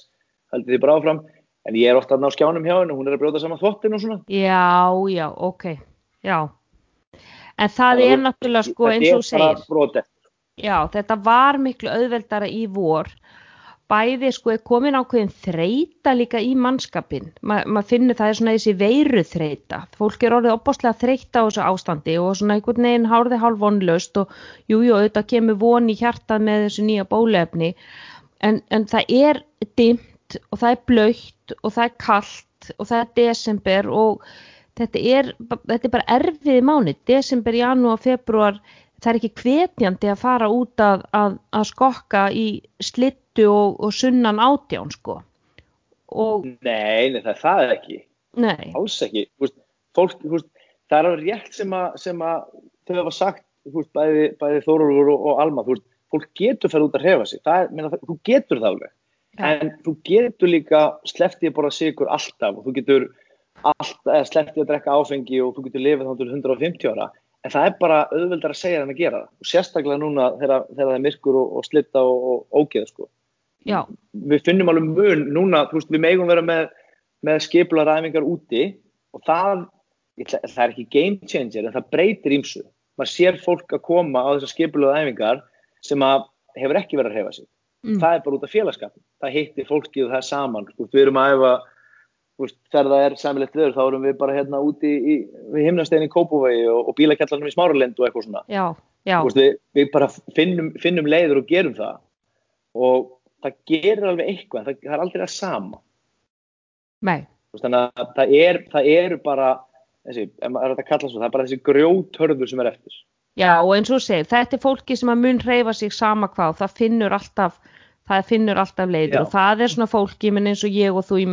[0.54, 1.24] heldur því bara áfram,
[1.66, 3.62] en ég er ofta að ná skjánum hjá henni og hún er að brjóta saman
[3.62, 4.22] þvottin og svona.
[4.30, 5.66] já, já, ok
[6.24, 6.40] já
[7.60, 10.06] en það Þannig að er náttúrulega sko eins og segir.
[10.60, 13.08] Já, þetta var miklu auðveldara í vor.
[13.90, 17.32] Bæði sko er komin ákveðin þreita líka í mannskapin.
[17.42, 19.80] Ma, maður finnur það er svona þessi veiru þreita.
[19.98, 24.20] Fólk er orðið opbáslega þreita á þessu ástandi og svona einhvern veginn hárði hálf vonlaust
[24.22, 24.36] og
[24.70, 27.72] jújú, jú, auðvitað kemur von í hjartað með þessu nýja bólefni.
[28.46, 29.42] En, en það er
[29.82, 34.30] dimmt og það er blöytt og það er kallt og það er desember og
[34.78, 36.94] þetta er, þetta er bara erfiði mánu.
[37.10, 38.62] Desember, janúar, februar
[39.00, 42.48] það er ekki hvetjandi að fara út að, að, að skokka í
[42.84, 45.22] slittu og, og sunnan átján sko
[46.10, 48.00] og Nei, nei, það er það ekki.
[48.42, 49.28] nei, Alls ekki.
[49.42, 49.56] Veist,
[49.98, 50.50] fólk, veist,
[50.90, 52.48] það er rétt sem að, sem að
[52.90, 55.66] þau hafa sagt, veist, bæði, bæði Þórólfur og, og Alma,
[56.10, 57.44] fólk getur ferð út að hrefa sig.
[57.46, 58.94] Er, meina, það, þú getur það alveg.
[59.40, 59.50] Ja.
[59.54, 63.10] En þú getur líka slepptið að borða sigur alltaf og þú getur
[64.26, 67.10] slepptið að drekka áfengi og þú getur lifið þá til 150 ára.
[67.48, 69.30] En það er bara auðveldar að segja en að gera það.
[69.40, 73.08] Og sérstaklega núna þegar, þegar það er myrkur og, og slitta og, og ógeð, sko.
[74.32, 76.70] Við finnum alveg mun núna, veist, við megum vera með,
[77.28, 78.66] með skipular æfingar úti
[79.16, 79.64] og það,
[80.20, 82.66] ætla- það er ekki game changer en það breytir ímsu.
[83.00, 85.42] Maður sér fólk að koma á þessar skipular æfingar
[85.86, 86.28] sem að
[86.60, 87.46] hefur ekki verið að hefa sig.
[87.88, 89.04] mm, Það er bara út af félagskapin.
[89.24, 90.66] Það hittir fólkið það saman.
[90.76, 91.79] Veist, Við erum að æfa, þú
[92.40, 95.16] veist, þegar það er samilegt viður þá erum við bara hérna úti í,
[95.54, 98.44] við himnastegin í Kópavegi og, og bílakjallarnum í Smáralind og eitthvað svona.
[98.48, 98.66] já,
[99.10, 102.00] já, veist, við, við bara finnum, finnum leiður og gerum það.
[102.80, 103.10] Og
[103.44, 105.82] það gerir alveg eitthvað það, það er aldrei það sama.
[107.10, 109.52] Veist, þannig að það er, það eru bara
[110.08, 113.02] þessi, er að svo, það er bara þessi grjóthörður sem er eftir.
[113.40, 116.58] Já og eins og segir, þetta er fólki sem að mun hreyfa sig sama hvað,
[116.60, 117.60] það finnur alltaf
[118.10, 119.22] það finnur alltaf leiður Já.
[119.22, 121.30] og það er svona fólki, eins og ég og þú ég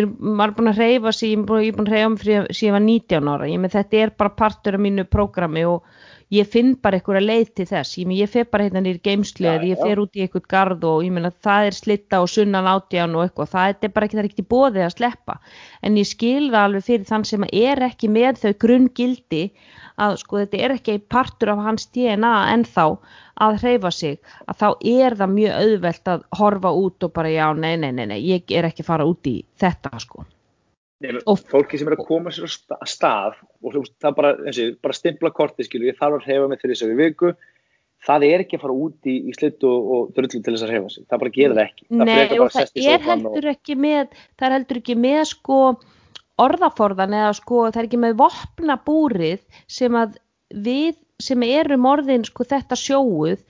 [0.00, 2.66] erum, maður er búin að hreyfa sig ég er búin, að hreyfa mig fyrir síðan
[2.66, 5.86] ég var 19 ára ég menn þetta er bara partur af mínu prógrami og
[6.34, 7.96] ég finn bara einhverja leið til þess.
[8.00, 11.04] Ég, ég fer bara hérna nýr geimslu eða ég fer út í einhvern garð og
[11.06, 14.18] ég menn að það er slitta og sunnan átján og eitthvað, það er bara ekki,
[14.18, 15.38] það er ekki bóðið að sleppa.
[15.86, 19.42] En ég skil það alveg fyrir þann sem er ekki með þau grunngildi
[19.96, 22.86] að sko þetta er ekki partur af hans DNA ennþá
[23.46, 24.18] að hreyfa sig.
[24.50, 24.68] Að þá
[24.98, 28.50] er það mjög auðvelt að horfa út og bara já, nei, nei, nei, nei ég
[28.50, 30.26] er ekki fara út í þetta sko
[31.26, 34.96] Og- fólki sem er að koma sér sta- stað og það bara, og, ég, bara
[34.96, 37.32] stimpla kortið skilur, ég þarf að hreyfa mig fyrir þessu viku.
[38.06, 40.72] Það er ekki að fara út í, í slitt og, og drullu til þess að
[40.72, 41.86] hreyfa sig, það bara gerir ekki.
[41.90, 45.60] Það Nei, og það er heldur ekki með það er heldur ekki með sko
[46.46, 50.18] orðaforðan eða sko það er ekki með vopnabúrið sem að
[50.52, 53.40] við sem erum orðin sko þetta sjóuð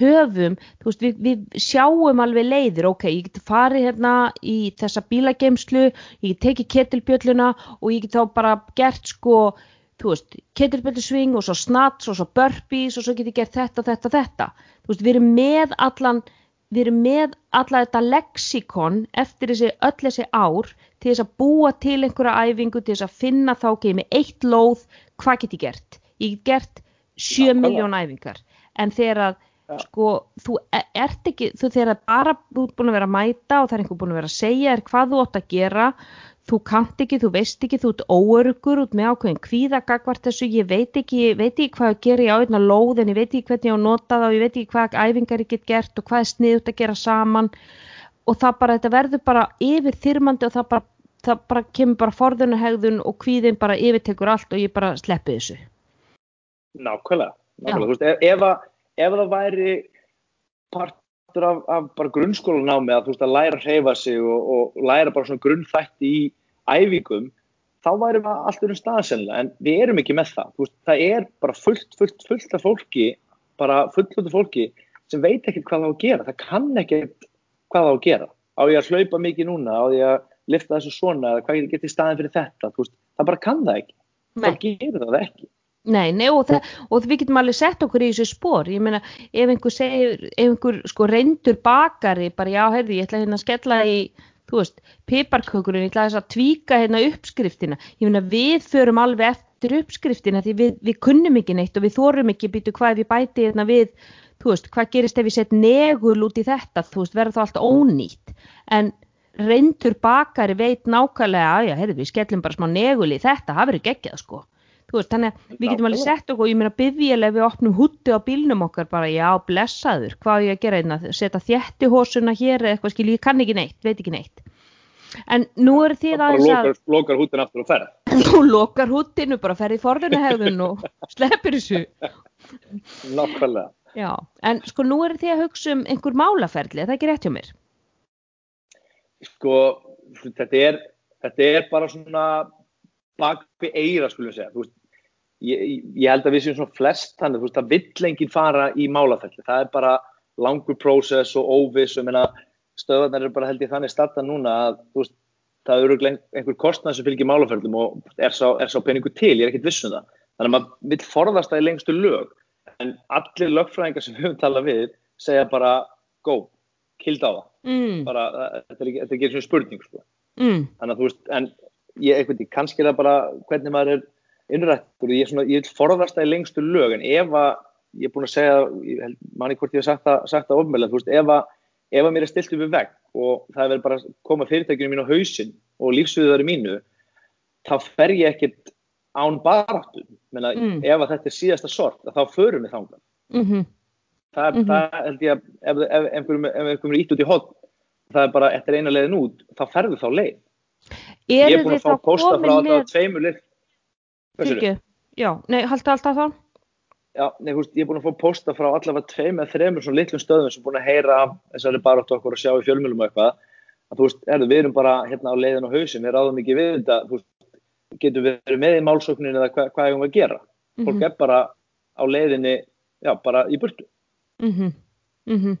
[0.00, 5.02] höfum, þú veist, við, við sjáum alveg leiðir, ok, ég get farið hérna í þessa
[5.10, 9.40] bílageimslu ég get tekið ketilbjölluna og ég get þá bara gert sko
[10.00, 13.84] þú veist, ketilbjöllusving og svo snats og svo burpees og svo get ég gert þetta,
[13.86, 16.22] þetta, þetta þú veist, við erum með allan
[16.74, 21.70] við erum með alla þetta lexikon eftir þessi öll þessi ár til þess að búa
[21.84, 24.82] til einhverja æfingu til þess að finna þá ekki með eitt lóð
[25.22, 26.00] hvað get ég gert?
[26.18, 26.82] Ég get gert
[27.16, 27.60] 7 Nákvæmlega.
[27.62, 28.42] miljón æfingar
[28.76, 29.36] en þegar að
[29.66, 29.78] Já.
[29.82, 33.14] sko þú e- ert ekki þú þegar að bara þú ert búin að vera að
[33.16, 35.48] mæta og það er einhver búin að vera að segja þér hvað þú átt að
[35.56, 35.86] gera
[36.46, 40.68] þú kannt ekki, þú veist ekki, þú ert óörgur út með ákveðin kvíðagagvart þessu, ég
[40.70, 43.32] veit ekki, ég veit ekki hvað að gera ég á einna lóð en ég veit
[43.34, 45.98] ekki hvernig ég á nota það og ég veit ekki hvað æfingar ég get gert
[45.98, 47.50] og hvað er sniðut að gera saman
[48.26, 50.86] og það bara, þetta verður bara yfir þyrmandi og það bara,
[51.26, 55.58] það bara kemur bara forðunahegðun og kvíðin bara yfirtekur allt og ég bara sleppi þessu.
[56.78, 57.34] Nákvæmlega,
[57.66, 57.90] nákvæmlega.
[57.90, 58.66] Veist, ef, ef, að,
[58.96, 59.72] ef það væri
[60.74, 64.86] partur af, af bara grunnskólanámi að þú veist að læra að hreyfa sig og, og
[64.90, 66.22] læra bara svona grunnþætti í
[66.66, 67.28] æfingum,
[67.84, 70.54] þá værum við alltaf um staðsennilega en við erum ekki með það.
[70.62, 73.06] Veist, það er bara fullt, fullt, fullt af fólki
[73.60, 74.70] bara fullt af fólki
[75.12, 76.26] sem veit ekkert hvað það á að gera.
[76.26, 77.28] Það kann ekkert
[77.72, 78.30] hvað það á að gera.
[78.56, 79.76] Á ég að hlaupa mikið núna?
[79.76, 81.36] Á ég að lifta þessu svona?
[81.36, 82.72] Eða hvað ég geti staðin fyrir þetta?
[82.80, 83.96] Veist, það bara kann það ekki.
[84.36, 84.50] Nei.
[84.50, 85.46] þá gerir það ekki
[85.86, 88.98] Nei, nei og, það, og við getum alveg sett okkur í þessu spór, ég meina
[89.30, 93.44] ef einhver segir, ef einhver sko reyndur bakari, bara já, heyrði, ég ætla hérna að
[93.44, 93.94] skella í,
[94.50, 99.76] þú veist, piparkökurinn, ég ætla að tvíka hérna uppskriftina, ég meina við förum alveg eftir
[99.78, 103.46] uppskriftina því við, við kunnum ekki neitt og við þórum ekki býtu hvað við bæti
[103.46, 103.94] hérna við,
[104.42, 107.40] þú veist, hvað gerist ef við set negul út í þetta, þú veist, verður þá
[107.44, 108.34] alltaf ónýtt,
[108.74, 108.90] en
[109.38, 113.86] reyndur bakari veit nákvæmlega, já, heyrði, við skellum bara smá negul í þetta, það verður
[113.86, 114.44] geggjað sko
[114.94, 116.72] veist, þannig að við getum alveg sett okkur, ég meina
[117.28, 120.80] ef við opnum hútti á bílnum okkar bara, já, blessaður, hvað er ég að gera
[120.82, 124.44] einna, setja þjætti hósuna hér eða eitthvað skil, ég kann ekki neitt, veit ekki neitt.
[125.32, 127.92] En nú eru þið aðeins að lokar, lokar hútin aftur og ferð.
[128.30, 130.82] Þú lokar húttinu, bara ferð í forðunahegðun og
[131.14, 131.84] sleppir þessu.
[133.16, 133.70] Nákvæmlega.
[133.96, 134.10] Já,
[134.44, 137.32] en sko nú eru þið að hugsa um einhver málaferli, er það ekki rétt hjá
[137.32, 137.54] mér?
[139.24, 139.54] Sko,
[140.36, 140.82] þetta er
[141.26, 142.24] þetta er bara svona
[143.20, 144.50] bak við eira skulum segja.
[144.54, 144.74] Veist,
[145.44, 148.88] ég, ég held að við séum svona flest þannig veist, að vill enginn fara í
[148.88, 149.94] málaferli það er bara
[150.40, 152.10] langur prósess og óviss og
[152.76, 155.14] stöðarnar eru bara held ég þannig starta núna að veist,
[155.66, 159.46] það eru einhver kostnað sem fylgir málaferlum og er sá, er sá peningu til, ég
[159.46, 162.34] er ekkert viss um það þannig að maður vill forðast það í lengstu lög
[162.82, 164.84] en allir lögfræðingar sem við höfum talað við
[165.22, 165.72] segja bara
[166.26, 166.50] go,
[167.02, 168.02] kild á það mm.
[168.08, 168.26] bara,
[168.68, 170.02] þetta er ekki, er ekki svona spurning sko.
[170.40, 170.60] mm.
[170.80, 171.48] þannig að þú veist, en
[172.04, 173.16] ég, eitthvað, kannski er það bara
[173.48, 174.04] hvernig maður er
[174.52, 177.52] innrættur og ég, ég vil forðast það í lengstu lög en ef að,
[178.00, 178.58] ég er búin að segja
[179.38, 181.42] manni hvort ég hef sagt það, það veist, ef að,
[181.90, 184.94] ef að mér er stilt upp við vegg og það er bara að koma fyrirtækjum
[184.94, 186.78] mín á hausin og lífsviðari mínu
[187.66, 188.74] þá fer ég ekkert
[189.16, 190.82] án baráttu Menna, mm.
[190.84, 193.00] ef að þetta er síðasta sort þá förum við þangan
[193.32, 193.62] mm -hmm.
[194.36, 194.66] það, mm -hmm.
[194.70, 197.46] það held ég að ef, einhverjum er ít út í hot
[198.12, 200.36] það er bara, eftir eina leiðin út þá ferðu þá leið
[201.26, 202.84] Eru ég er búin að fá posta frá með...
[202.92, 203.38] tveimur lið
[204.36, 204.74] Fylgju,
[205.16, 206.26] já, nei, haldi alltaf þá
[207.16, 209.96] Já, nei, húst, ég er búin að fá posta frá allavega tveim eða þreimur svona
[210.02, 213.00] litlum stöðum sem er búin að heyra af þessari baróttu okkur og sjá í fjölmjölum
[213.00, 213.38] og eitthvað.
[213.86, 216.56] Að þú veist, erðu, við erum bara hérna á leiðin og hausin, við ráðum ekki
[216.58, 217.28] við þetta þú veist,
[218.02, 220.38] getum við verið með í málsókninu eða hva, hvað erum við að gera?
[220.42, 220.90] Mm -hmm.
[220.90, 221.38] fólk er bara
[221.96, 222.54] á leiðinni
[223.00, 223.84] já, bara í burtu.
[224.42, 224.72] Mm -hmm.
[225.26, 225.56] Mm -hmm.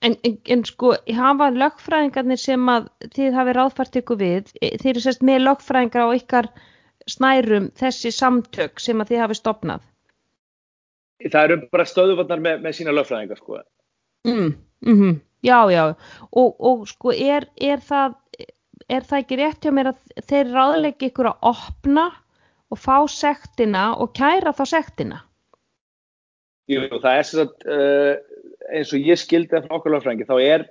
[0.00, 4.50] En, en, en sko, hafa lögfræðingarnir sem að þið hafi ráðfært ykkur við,
[4.82, 6.46] þeir eru sérst með lögfræðingar á ykkar
[7.10, 9.86] snærum þessi samtök sem að þið hafi stopnað?
[11.24, 13.62] Það eru bara stöðuvarnar með, með sína lögfræðingar, sko.
[14.28, 14.54] Mm,
[14.86, 15.18] mm -hmm.
[15.42, 15.94] Já, já,
[16.32, 18.14] og, og sko, er, er, það,
[18.90, 22.06] er það ekki rétt hjá mér að þeir ráðleiki ykkur að opna
[22.70, 25.20] og fá sektina og kæra þá sektina?
[26.68, 28.14] Jú, það er svo að uh,
[28.74, 30.66] eins og ég skildi það frá okkur lögfræðingi, þá er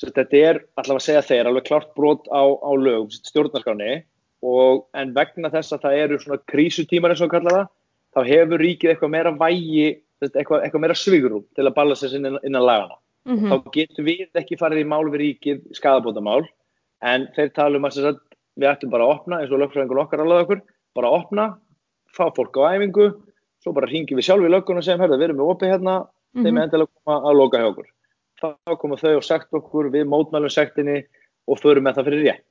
[0.00, 4.00] sagt, þetta er allavega að segja þeir alveg klart brot á, á lög stjórnarskáni
[4.42, 7.66] og en vegna þess að það eru svona krísutímar eins og kalla það,
[8.14, 9.86] þá hefur ríkið eitthvað meira vægi,
[10.24, 12.96] eitthvað, eitthvað meira svigrum til að balla sér innan, innan lagana.
[13.28, 13.50] Mm -hmm.
[13.50, 16.48] Þá getur við ekki farið í mál við ríkið skadabótamál
[17.04, 18.18] en þeir tala um að
[18.56, 20.62] við ættum bara að opna eins og lögfræðingur okkar alveg okkur,
[20.94, 21.44] bara að opna,
[22.16, 23.06] fá fólk á æfingu,
[23.62, 25.96] svo bara ringi við sjálf í löggun og segjum, herða, við erum með opið hérna,
[26.00, 26.44] mm -hmm.
[26.44, 27.88] þeim er endilega að koma að loka hjá okkur.
[28.40, 31.04] Þá koma þau og sagt okkur, við mótmælum sektinni
[31.46, 32.49] og förum með það fyrir rétt.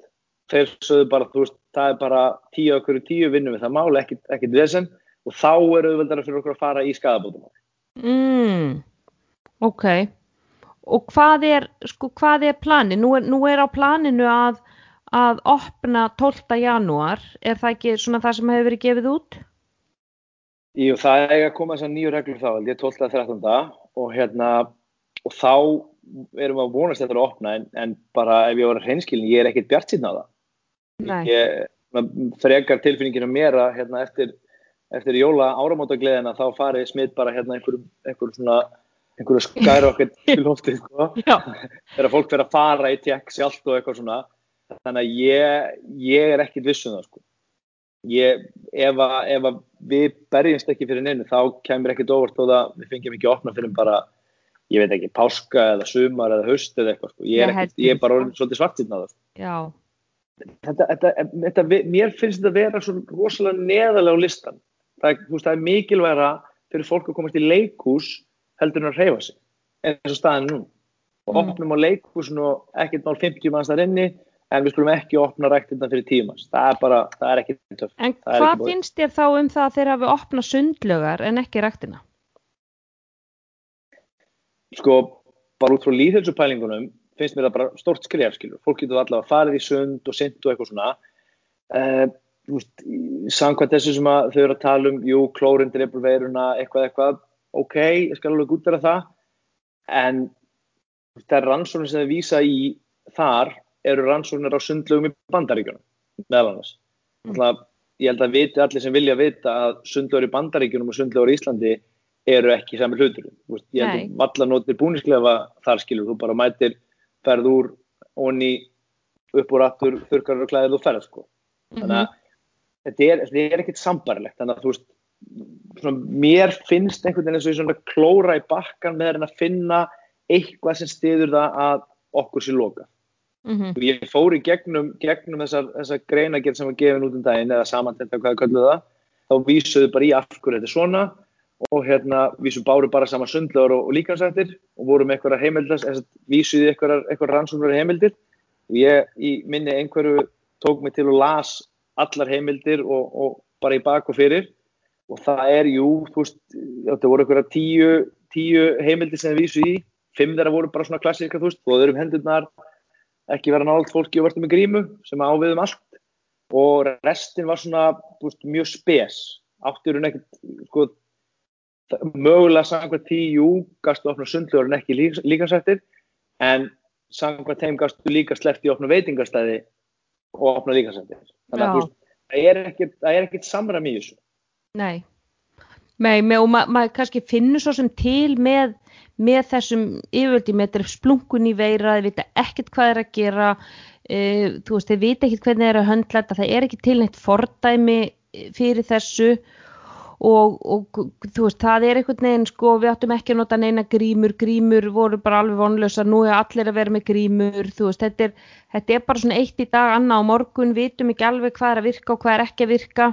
[0.49, 2.21] Þeir sögðu bara, þú veist, það er bara
[2.55, 4.87] tíu okkur í tíu vinnum við það mál, ekkit, ekkit vesen
[5.27, 7.51] og þá er auðveldara fyrir okkur að fara í skadabótumál.
[7.99, 8.79] Mm,
[9.65, 9.85] ok,
[10.89, 13.01] og hvað er, sko, hvað er planin?
[13.03, 14.57] Nú er, nú er á planinu að,
[15.13, 16.57] að opna 12.
[16.63, 19.39] janúar, er það ekki svona það sem hefur verið gefið út?
[20.79, 23.05] Jú, það er að koma þessar nýju reglur þá, ég er 12.
[23.05, 23.71] að 13.
[23.99, 24.49] og hérna,
[25.27, 25.53] og þá
[26.39, 29.43] erum við að vonast þetta að opna en, en bara ef ég að hreinskilin, ég
[29.43, 30.27] er ekkert bjart síðan á það.
[30.99, 31.67] Ég
[32.41, 34.33] frekar tilfinningina mér að hérna, eftir,
[34.95, 38.57] eftir jóla áramótagleðina þá farið smitt bara hérna einhverjum einhver svona,
[39.19, 41.07] einhverju skæru okkar til hóftið sko.
[41.15, 44.19] þegar fólk fyrir að fara í tjekk sjálft og eitthvað svona
[44.83, 45.73] þannig að ég,
[46.11, 47.23] ég er ekkit vissun um það sko.
[48.13, 52.45] ég, ef, að, ef að við berjumst ekki fyrir neinu þá kemur ekkit óvart þó
[52.45, 54.03] að við fengjum ekki opna fyrir bara
[54.69, 57.25] ég veit ekki, páska eða sumar eða haust eða eitthvað sko.
[57.25, 59.55] ég, er ekkit, ég er bara orðin svolítið svartinn á það Já
[60.39, 61.11] Þetta, þetta,
[61.45, 64.59] þetta, mér finnst þetta að vera svo rosalega neðalega á listan
[65.01, 66.31] það, veist, það er mikilværa
[66.71, 68.09] fyrir fólk að komast í leikús
[68.61, 69.37] heldur en að reyfa sig.
[69.87, 70.59] Eins og staðin nú.
[71.29, 74.07] Og opnum á leikúsin og ekkert mál 50 manns þar inni
[74.49, 77.93] en við skulum ekki opna ræktina fyrir tímas það er bara, það er ekki töff.
[78.01, 82.01] En hvað finnst þér þá um það að þeir hafi opnað sundlögar en ekki ræktina?
[84.77, 84.95] Sko,
[85.61, 89.55] bara út frá líðhelsupælingunum finnst mér það bara stort skref, skilur fólk getur allavega fara
[89.55, 90.89] í sund og synd og eitthvað svona.
[91.69, 92.07] Uh,
[93.29, 97.19] samkvæmt þessu sem þau eru að tala um jú, klórin, dreifurveiruna, eitthvað, eitthvað
[97.61, 97.77] ok,
[98.09, 99.07] ég skal alveg útverða það.
[100.01, 100.21] En
[101.25, 102.59] það er rannsóknir sem þau vísa í
[103.15, 103.53] þar
[103.89, 105.83] eru rannsóknir á sundlögum í bandaríkjunum,
[106.27, 106.75] meðal annars.
[107.27, 107.65] Mm.
[107.99, 111.35] ég held að viti allir sem vilja vita að sundlögur í bandaríkjunum og sundlögur í
[111.35, 111.73] Íslandi
[112.29, 115.33] eru ekki sami hlutur ég held að valla notir búnisklefa
[115.65, 116.77] þar skilur, þú bara mætir
[117.25, 117.73] ferð úr
[118.19, 118.53] onni
[119.33, 121.27] upp úr aftur, þurkar og klæðir og ferð sko.
[121.75, 122.19] þannig að mm -hmm
[122.87, 124.85] þetta er, er ekkert sambarlegt þannig að þú veist
[125.81, 129.81] svona, mér finnst einhvern veginn eins og svona klóra í bakkan með að finna
[130.31, 131.83] eitthvað sem stiður það að
[132.21, 132.85] okkur sé loka
[133.47, 133.81] mm -hmm.
[133.83, 137.65] ég fór í gegnum, gegnum þessar, þessar greinagerð sem var gefin út um daginn eða
[137.67, 138.81] samantætt hvaða kölluð það
[139.29, 141.03] þá vísuðu bara í af hverju þetta er svona
[141.67, 146.71] og hérna vísum báru bara saman sundlegar og, og líkansættir og vorum eitthvað heimildast vísuði
[146.71, 148.15] eitthvað rannsóknar heimildir.
[148.69, 150.23] Og ég í minni einhverju
[150.63, 151.59] tók mig til og las
[151.99, 154.47] allar heimildir og, og bara í bak og fyrir.
[155.09, 156.39] Og það er, jú, þú veist,
[156.85, 157.91] það voru eitthvað tíu,
[158.33, 159.75] tíu heimildir sem það vísu í,
[160.17, 162.49] fimm þeirra voru bara svona klassíska, þú veist, og þau eru um hendurnar
[163.33, 165.81] ekki vera nált fólki og verður með grímu sem áviðum allt.
[166.53, 167.83] Og restin var svona,
[168.21, 169.17] þú veist, mjög spes,
[169.65, 170.39] áttur hún ekkert,
[170.69, 170.85] sko,
[172.13, 173.49] mögulega samkvæmt tíu,
[173.85, 175.81] gastu ofna sundluður en ekki líkansættir,
[176.43, 176.69] en
[177.13, 179.61] samkvæmt þeim gastu líka sleppt í ofna veitingarstæði
[180.37, 181.93] og opna líkasendir þannig að veist,
[182.29, 184.17] það er ekkert, ekkert samram í þessu.
[184.77, 185.01] Nei,
[185.97, 188.75] Nei með, og maður ma kannski finnur svo sem til með,
[189.17, 193.49] með þessum yfirvöldi með þetta splunkun í veira, þeir vita ekkert hvað er að gera
[193.57, 196.81] uh, þú veist, þeir vita ekkert hvernig þeir eru að höndla þetta, það er ekki
[196.85, 197.99] til neitt fordæmi
[198.55, 199.31] fyrir þessu.
[199.33, 199.57] og,
[200.19, 200.99] og
[201.31, 204.89] þú veist, það er einhvern veginn sko, við áttum ekki að nota neina grímur, grímur
[204.91, 208.33] voru bara alveg vonlösa, nú er allir að vera með grímur, þú veist, þetta er,
[208.75, 211.81] þetta er bara svona eitt í dag, annað á morgun, vitum ekki alveg hvað er
[211.81, 213.09] að virka og hvað er ekki að virka,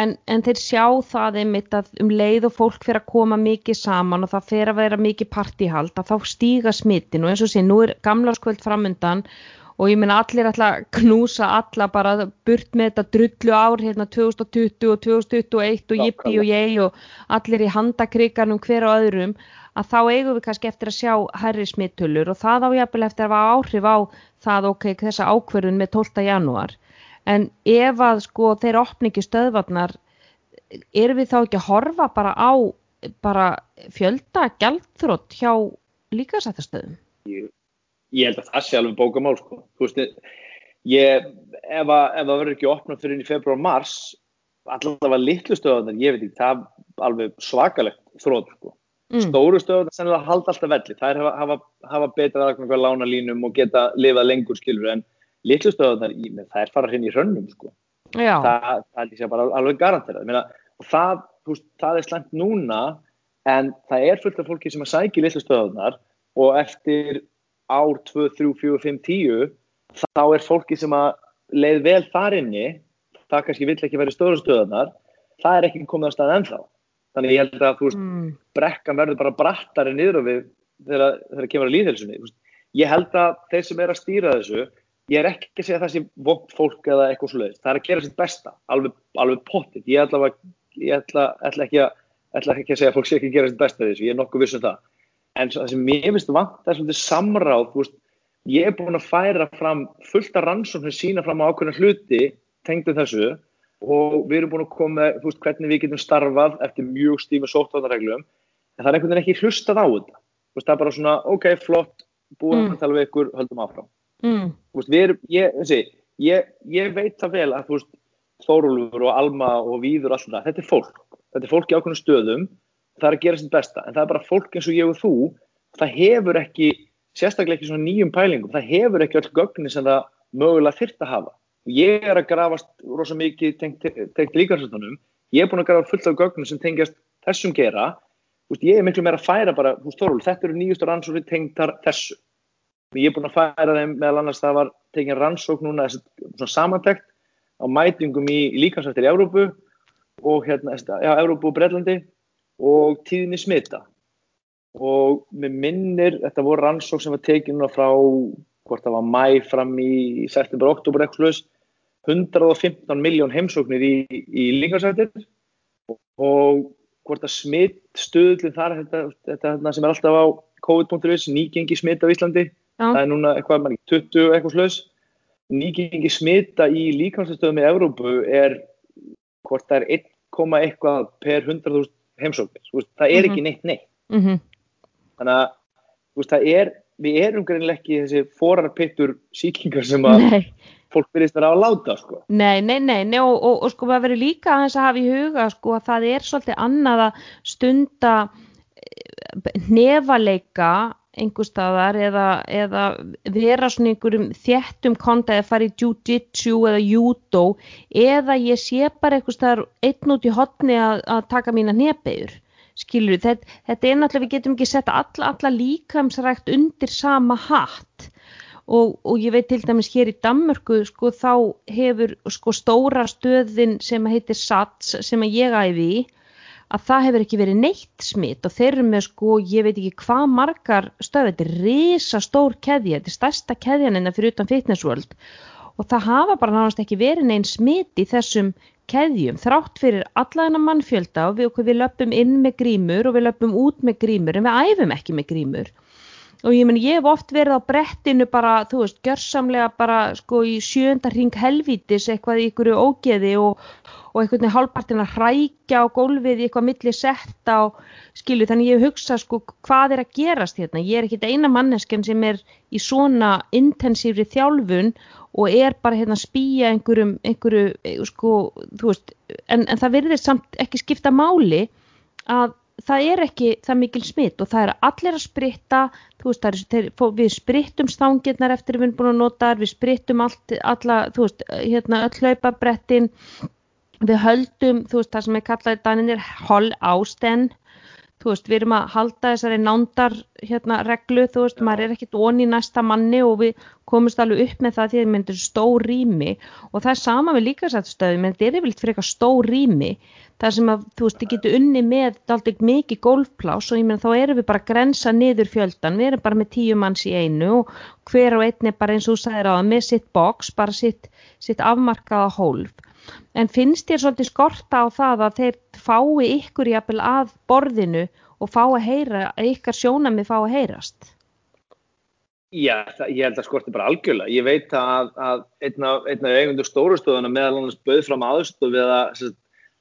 [0.00, 3.80] en, en þeir sjá það einmitt að um leið og fólk fyrir að koma mikið
[3.82, 7.52] saman og það fyrir að vera mikið partíhald, að þá stíga smittin og eins og
[7.52, 12.90] sé, nú er gamlarskvöld framundan og ég minna allir alltaf knúsa alla bara burt með
[12.90, 16.98] þetta drullu ár hérna 2020 og 2021 og jippi og ég og
[17.38, 19.34] allir í handakriganum hver og öðrum
[19.78, 23.26] að þá eigum við kannski eftir að sjá herri smittulur og það á jafnvel eftir
[23.26, 23.96] að hafa áhrif á
[24.44, 26.24] það ok, þessa ákverðun með 12.
[26.26, 26.74] janúar
[27.30, 29.94] en ef að sko þeir opningi stöðvarnar
[30.92, 32.52] erum við þá ekki að horfa bara á
[33.24, 33.46] bara
[33.96, 35.54] fjölda gældþrótt hjá
[36.12, 36.98] líkasættastöðum?
[37.30, 37.46] Jú
[38.16, 39.62] ég held að það sé alveg bókamál sko.
[39.78, 40.00] þú veist,
[40.88, 41.28] ég
[41.60, 43.94] ef það verður ekki opnað fyrir í februar mars,
[44.70, 48.74] allavega litlu stöðunar, ég veit ekki, það er alveg svakalegt þrótt sko.
[49.14, 49.26] mm.
[49.28, 51.58] stóru stöðunar sem það halda alltaf velli það er að hafa,
[51.94, 55.04] hafa betra aðganga lána línum og geta lifað lengur skilur en
[55.46, 56.16] litlu stöðunar,
[56.52, 57.72] það er farað hinn í hrönnum sko.
[58.14, 60.42] það, það er bara alveg garanterað
[60.80, 62.80] og það, veist, það er slengt núna
[63.48, 65.98] en það er fullt af fólki sem að sækja litlu stöðunar
[66.40, 67.22] og eftir
[67.70, 69.52] ár 2, 3, 4, 5, 10
[70.02, 71.08] þá er fólki sem að
[71.54, 72.66] leið vel þar inni
[73.30, 74.92] það kannski vill ekki verið stóru stöðunar
[75.42, 76.60] það er ekki komið að staða ennþá.
[77.16, 78.26] Þannig ég held að þú veist mm.
[78.54, 80.42] brekkan verður bara brattari niður við
[80.86, 82.20] þegar það kemur að líðhelsunni
[82.78, 84.60] ég held að þeir sem er að stýra þessu
[85.10, 87.88] ég er ekki að segja það sem vokk fólk eða eitthvað sluðist, það er að
[87.88, 90.36] gera sitt besta alveg, alveg pottit, ég ætla, að,
[90.78, 91.96] ég ætla, ætla, ekki að,
[92.38, 94.20] ætla ekki að segja að fólk sé ekki að gera sitt besta þessu, ég er
[94.20, 94.78] nokkuð vissum það
[95.40, 97.94] en það sem ég finnst vant er svolítið samráð veist,
[98.50, 102.22] ég er búin að færa fram fullt af rannsóknir sína fram á ákveðna hluti
[102.68, 103.32] tengdu þessu
[103.80, 108.24] og við erum búin að koma veist, hvernig við getum starfað eftir mjög stíma sóttvarnarreglum
[108.24, 111.48] en það er einhvern veginn ekki hlustað á þetta veist, það er bara svona ok,
[111.64, 112.06] flott
[112.40, 112.74] búin mm.
[112.74, 113.88] að tala við ykkur, höldum áfram
[114.24, 114.50] mm.
[115.00, 115.80] er, ég, þessi,
[116.22, 117.80] ég, ég veit það vel að
[118.40, 120.94] Þórólfur og Alma og Víður og alltaf, þetta er fólk
[121.34, 122.46] þetta er fólk í ákveðnum stöðum
[122.98, 124.98] það er að gera sitt besta en það er bara fólk eins og ég og
[124.98, 125.12] þú
[125.78, 126.70] það hefur ekki,
[127.18, 131.12] sérstaklega ekki svona nýjum pælingum, það hefur ekki öll gögni sem það mögulega þyrrt að
[131.14, 131.32] hafa.
[131.70, 133.86] Ég er að grafast rosa mikið tengt,
[134.16, 134.98] tengt líkarsöndunum
[135.34, 137.92] ég er búin að grafa fullt af gögnum sem tengjast þessum gera,
[138.50, 141.26] veist, ég er miklu meira að færa bara, þú veist Þorul, þetta eru nýjustur rannsóknir
[141.28, 142.16] tengtar þessu.
[142.98, 147.06] Ég er búin að færa þeim meðal annars það var tengið rannsókn núna, svona samantækt
[147.62, 149.50] á mætingum í líkansættir í Európu
[150.26, 152.00] og hérna, já, Európu og Breitlandi
[152.60, 153.84] og tíðinni smita.
[154.78, 159.24] Og með minnir, þetta voru rannsók sem var tekið núna frá hvort það var mæ
[159.50, 161.40] fram í september, oktober eitthvað sluðis
[162.08, 165.10] 115 miljón heimsóknir í, í líkansættir
[166.20, 166.70] og
[167.08, 170.24] hvort að smitt stöðlinn þar þetta, þetta, þetta sem er alltaf á
[170.64, 172.86] COVID.is nýgengi smitt á Íslandi Já.
[172.86, 174.78] það er núna eitthvað, mann, 20 eitthvað sluðis
[175.50, 178.60] nýgengi smitta í líkansættstöðum í Evrópu er
[179.48, 180.10] hvort það er 1,
[180.60, 181.90] eitthvað per 100.000
[182.20, 183.48] heimsóknir það er ekki mhm.
[183.48, 184.42] neitt neitt mm -hmm.
[185.20, 185.48] þannig að
[186.20, 190.44] veist, er, við erum greinlega ekki þessi forarpittur síkingar sem að Nei
[190.90, 192.20] fólk að vera á láta sko.
[192.28, 195.48] Nei, nei, nei, nei og, og, og sko það verður líka að hafa í huga
[195.54, 197.20] sko að það er svolítið annað að
[197.52, 198.14] stunda
[198.80, 200.72] eh, nefaleika
[201.18, 202.82] einhver staðar eða, eða
[203.34, 207.42] vera svona einhverjum þjættum konta eða fara í jiu-jitsu eða judo
[207.90, 212.36] eða ég sé bara einhver staðar einn út í hotni að, að taka mína nefbegur
[212.78, 218.06] skilur þetta, þetta er náttúrulega við getum ekki sett alla, alla líkamsrækt undir sama hatt.
[218.70, 221.32] Og, og ég veit til dæmis hér í Danmörku sko þá
[221.74, 226.00] hefur sko stóra stöðin sem heitir SATS sem ég æfi í
[226.76, 230.04] að það hefur ekki verið neitt smitt og þeir eru með sko, ég veit ekki
[230.04, 234.34] hvað margar stöð, þetta er risa stór keðja, þetta er stærsta keðjan en það fyrir
[234.36, 235.16] utan fitness world
[235.80, 238.52] og það hafa bara náttúrulega ekki verið neinn smitt í þessum
[238.90, 243.56] keðjum þrátt fyrir allaðina mannfjölda og við, við löpum inn með grímur og við löpum
[243.64, 245.72] út með grímur en við æfum ekki með grímur
[246.40, 250.42] og ég menn ég hef oft verið á brettinu bara, þú veist, gjörsamlega bara sko
[250.48, 253.60] í sjönda ring helvítis eitthvað í ykkur ógeði og,
[254.14, 257.80] og einhvern veginn hálfpartin að hrækja á gólfið í eitthvað milli setta og
[258.16, 262.04] skilu þannig ég hugsa sko hvað er að gerast hérna, ég er ekkit eina mannesken
[262.06, 262.40] sem er
[262.72, 264.94] í svona intensífri þjálfun
[265.38, 268.32] og er bara hérna að spýja einhverjum, einhverju sko,
[268.80, 269.12] þú veist,
[269.46, 271.66] en, en það verður samt ekki skipta máli
[272.30, 272.56] að
[272.86, 275.80] það er ekki það mikil smitt og það er allir að spritta
[276.24, 281.00] veist, er, við sprittum stangirnar eftir við erum búin að nota við sprittum allt, alla,
[281.16, 283.10] veist, hérna, öll hlaupabrettin.
[284.00, 287.50] Við höldum veist, það sem er kallað í daninir hol ásten
[288.20, 291.66] þú veist, við erum að halda þessari nándar hérna reglu, þú veist, Já.
[291.68, 295.04] maður er ekkit onni næsta manni og við komumst alveg upp með það því að
[295.04, 296.32] það myndir stór rými.
[296.70, 299.94] Og það er sama með líkasættstöðum en þetta er yfirleitt fyrir eitthvað stór rými
[300.40, 304.00] það sem að, þú veist, þið getur unni með alltaf mikið golfplás og ég meina
[304.00, 307.12] þá erum við bara að grensa niður fjöldan við erum bara með tíu manns í
[307.12, 307.74] einu og
[308.08, 310.76] hver og einn er bara eins og þú sagðir á það með sitt boks, bara
[310.76, 311.10] sitt,
[311.44, 312.89] sitt afmarkaða hólf
[313.34, 318.04] en finnst þér svolítið skorta á það að þeir fái ykkur jafnvel að borðinu
[318.40, 321.10] og fá að heyra, að ykkar sjónami fá að heyrast?
[322.50, 324.32] Já, það, ég held að skorti bara algjörlega.
[324.34, 329.20] Ég veit að, að einna, einna eigundur stórustöðuna meðal annars bauð fram aðstöð við að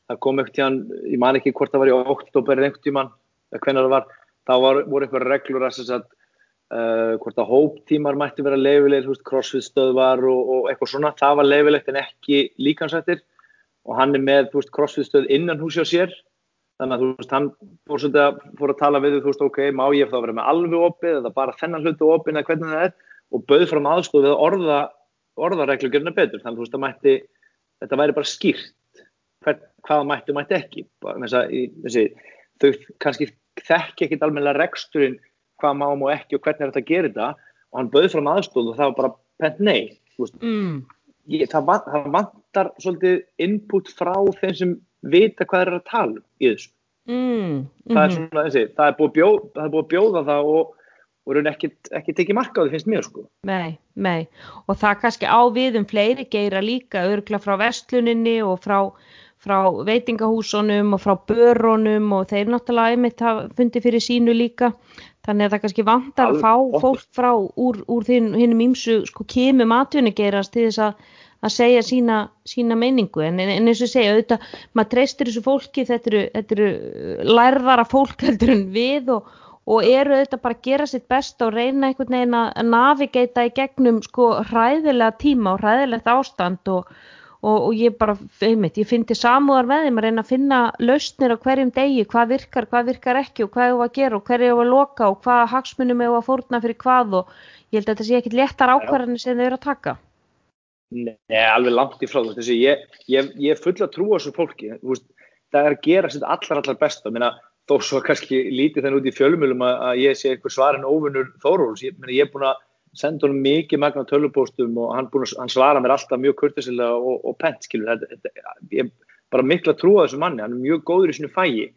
[0.10, 0.78] það kom ekkert tíðan,
[1.10, 3.12] ég man ekki hvort það var í oktober einhvern tíman,
[3.50, 4.06] eða hvernig það var,
[4.46, 6.06] þá var, voru eitthvað reglur að að
[6.74, 11.50] uh, hvort að hóptímar mætti vera leifilegir, crossfit stöðvar og, og eitthvað svona, það var
[11.50, 13.22] leifilegt en ekki líkansættir
[13.88, 16.14] og hann er með crossfit stöð innan húsi á sér.
[16.80, 17.50] Þannig að veist, hann
[17.90, 21.18] fór að fór að tala við veist, ok, má ég þá vera með alveg opið
[21.18, 22.94] eða bara þennan hlutu opið eða hvernig það er?
[23.30, 24.80] Og bauð fram aðstof við að orða
[25.40, 27.16] orðareglugjörna betur, þannig að veist, mætti,
[27.84, 29.04] þetta væri bara skýrt
[29.44, 30.86] hvern, hvaða mætti og mætti ekki.
[31.04, 32.06] Þessi,
[32.60, 32.70] þau
[33.04, 35.20] kannski þekki ekkit almenna reksturinn
[35.62, 37.30] hvað má og ekki og hvernig er þetta að gera þetta.
[37.70, 39.82] Og hann bauð fram aðstof og það var bara pent nei,
[40.18, 40.80] mm.
[41.30, 44.76] Ég, það, það vantar svolítið input frá þeim sem
[45.14, 46.72] vita hvað er að tala um í þessu.
[47.10, 47.54] Mm,
[47.90, 48.18] það er mhm.
[48.18, 50.76] svona þessi það er búið, bjóð, það er búið að bjóða það og
[51.38, 53.24] raun ekki, ekki tekið marka á því finnst mér sko.
[53.50, 54.28] Nei, nei,
[54.66, 58.78] og það kannski á við um fleiri geira líka örgla frá vestluninni og frá,
[59.42, 59.58] frá
[59.90, 64.74] veitingahúsunum og frá börunum og þeir náttúrulega einmitt hafa fundið fyrir sínu líka
[65.28, 66.54] þannig að það kannski vantar að fá
[66.84, 71.10] fólk frá úr, úr hinnum ímsu sko kemum atvinnigerast til þess að
[71.46, 72.16] að segja sína,
[72.48, 73.24] sína meiningu.
[73.24, 76.72] En, en eins og segja auðvitað maður treystir þessu fólki þetta eru, þetta eru
[77.38, 79.30] lærðara fólk heldur en við og,
[79.70, 83.54] og eru auðvitað bara að gera sitt best og reyna einhvern veginn að navigata í
[83.56, 86.92] gegnum sko hræðilega tíma og hræðilegt ástand og,
[87.40, 91.34] og, og ég bara, einmitt, ég fyndi samúðar með þeim að reyna að finna lausnir
[91.36, 94.50] á hverjum degi, hvað virkar, hvað virkar ekki og hvað er að gera og hverju
[94.50, 97.34] er að loka og hvað hagsmunum er að fórna fyrir hvað og
[97.72, 99.96] ég held að þetta sé ekkit léttar ákvarðanir sem þau eru að taka.
[100.90, 104.74] Nei, alveg langt í frá veist, ég, ég, ég er full að trúa þessu fólki,
[104.82, 105.06] veist,
[105.54, 107.36] það er að gera sitt allar, allar besta, Minna,
[107.70, 110.88] þó svo kannski lítið þenn út í fjölumölum að, að ég sé einhver svar en
[110.90, 112.58] óvinnur Þóróls, ég, ég er búin að
[113.00, 117.22] senda honum mikið magna tölupóstum og hann, að, hann svara mér alltaf mjög kurtisilega og,
[117.26, 118.34] og pent, skilur, þetta,
[118.74, 118.92] ég er
[119.34, 121.70] bara miklu að trúa þessu manni, hann er mjög góður í sinu fægi,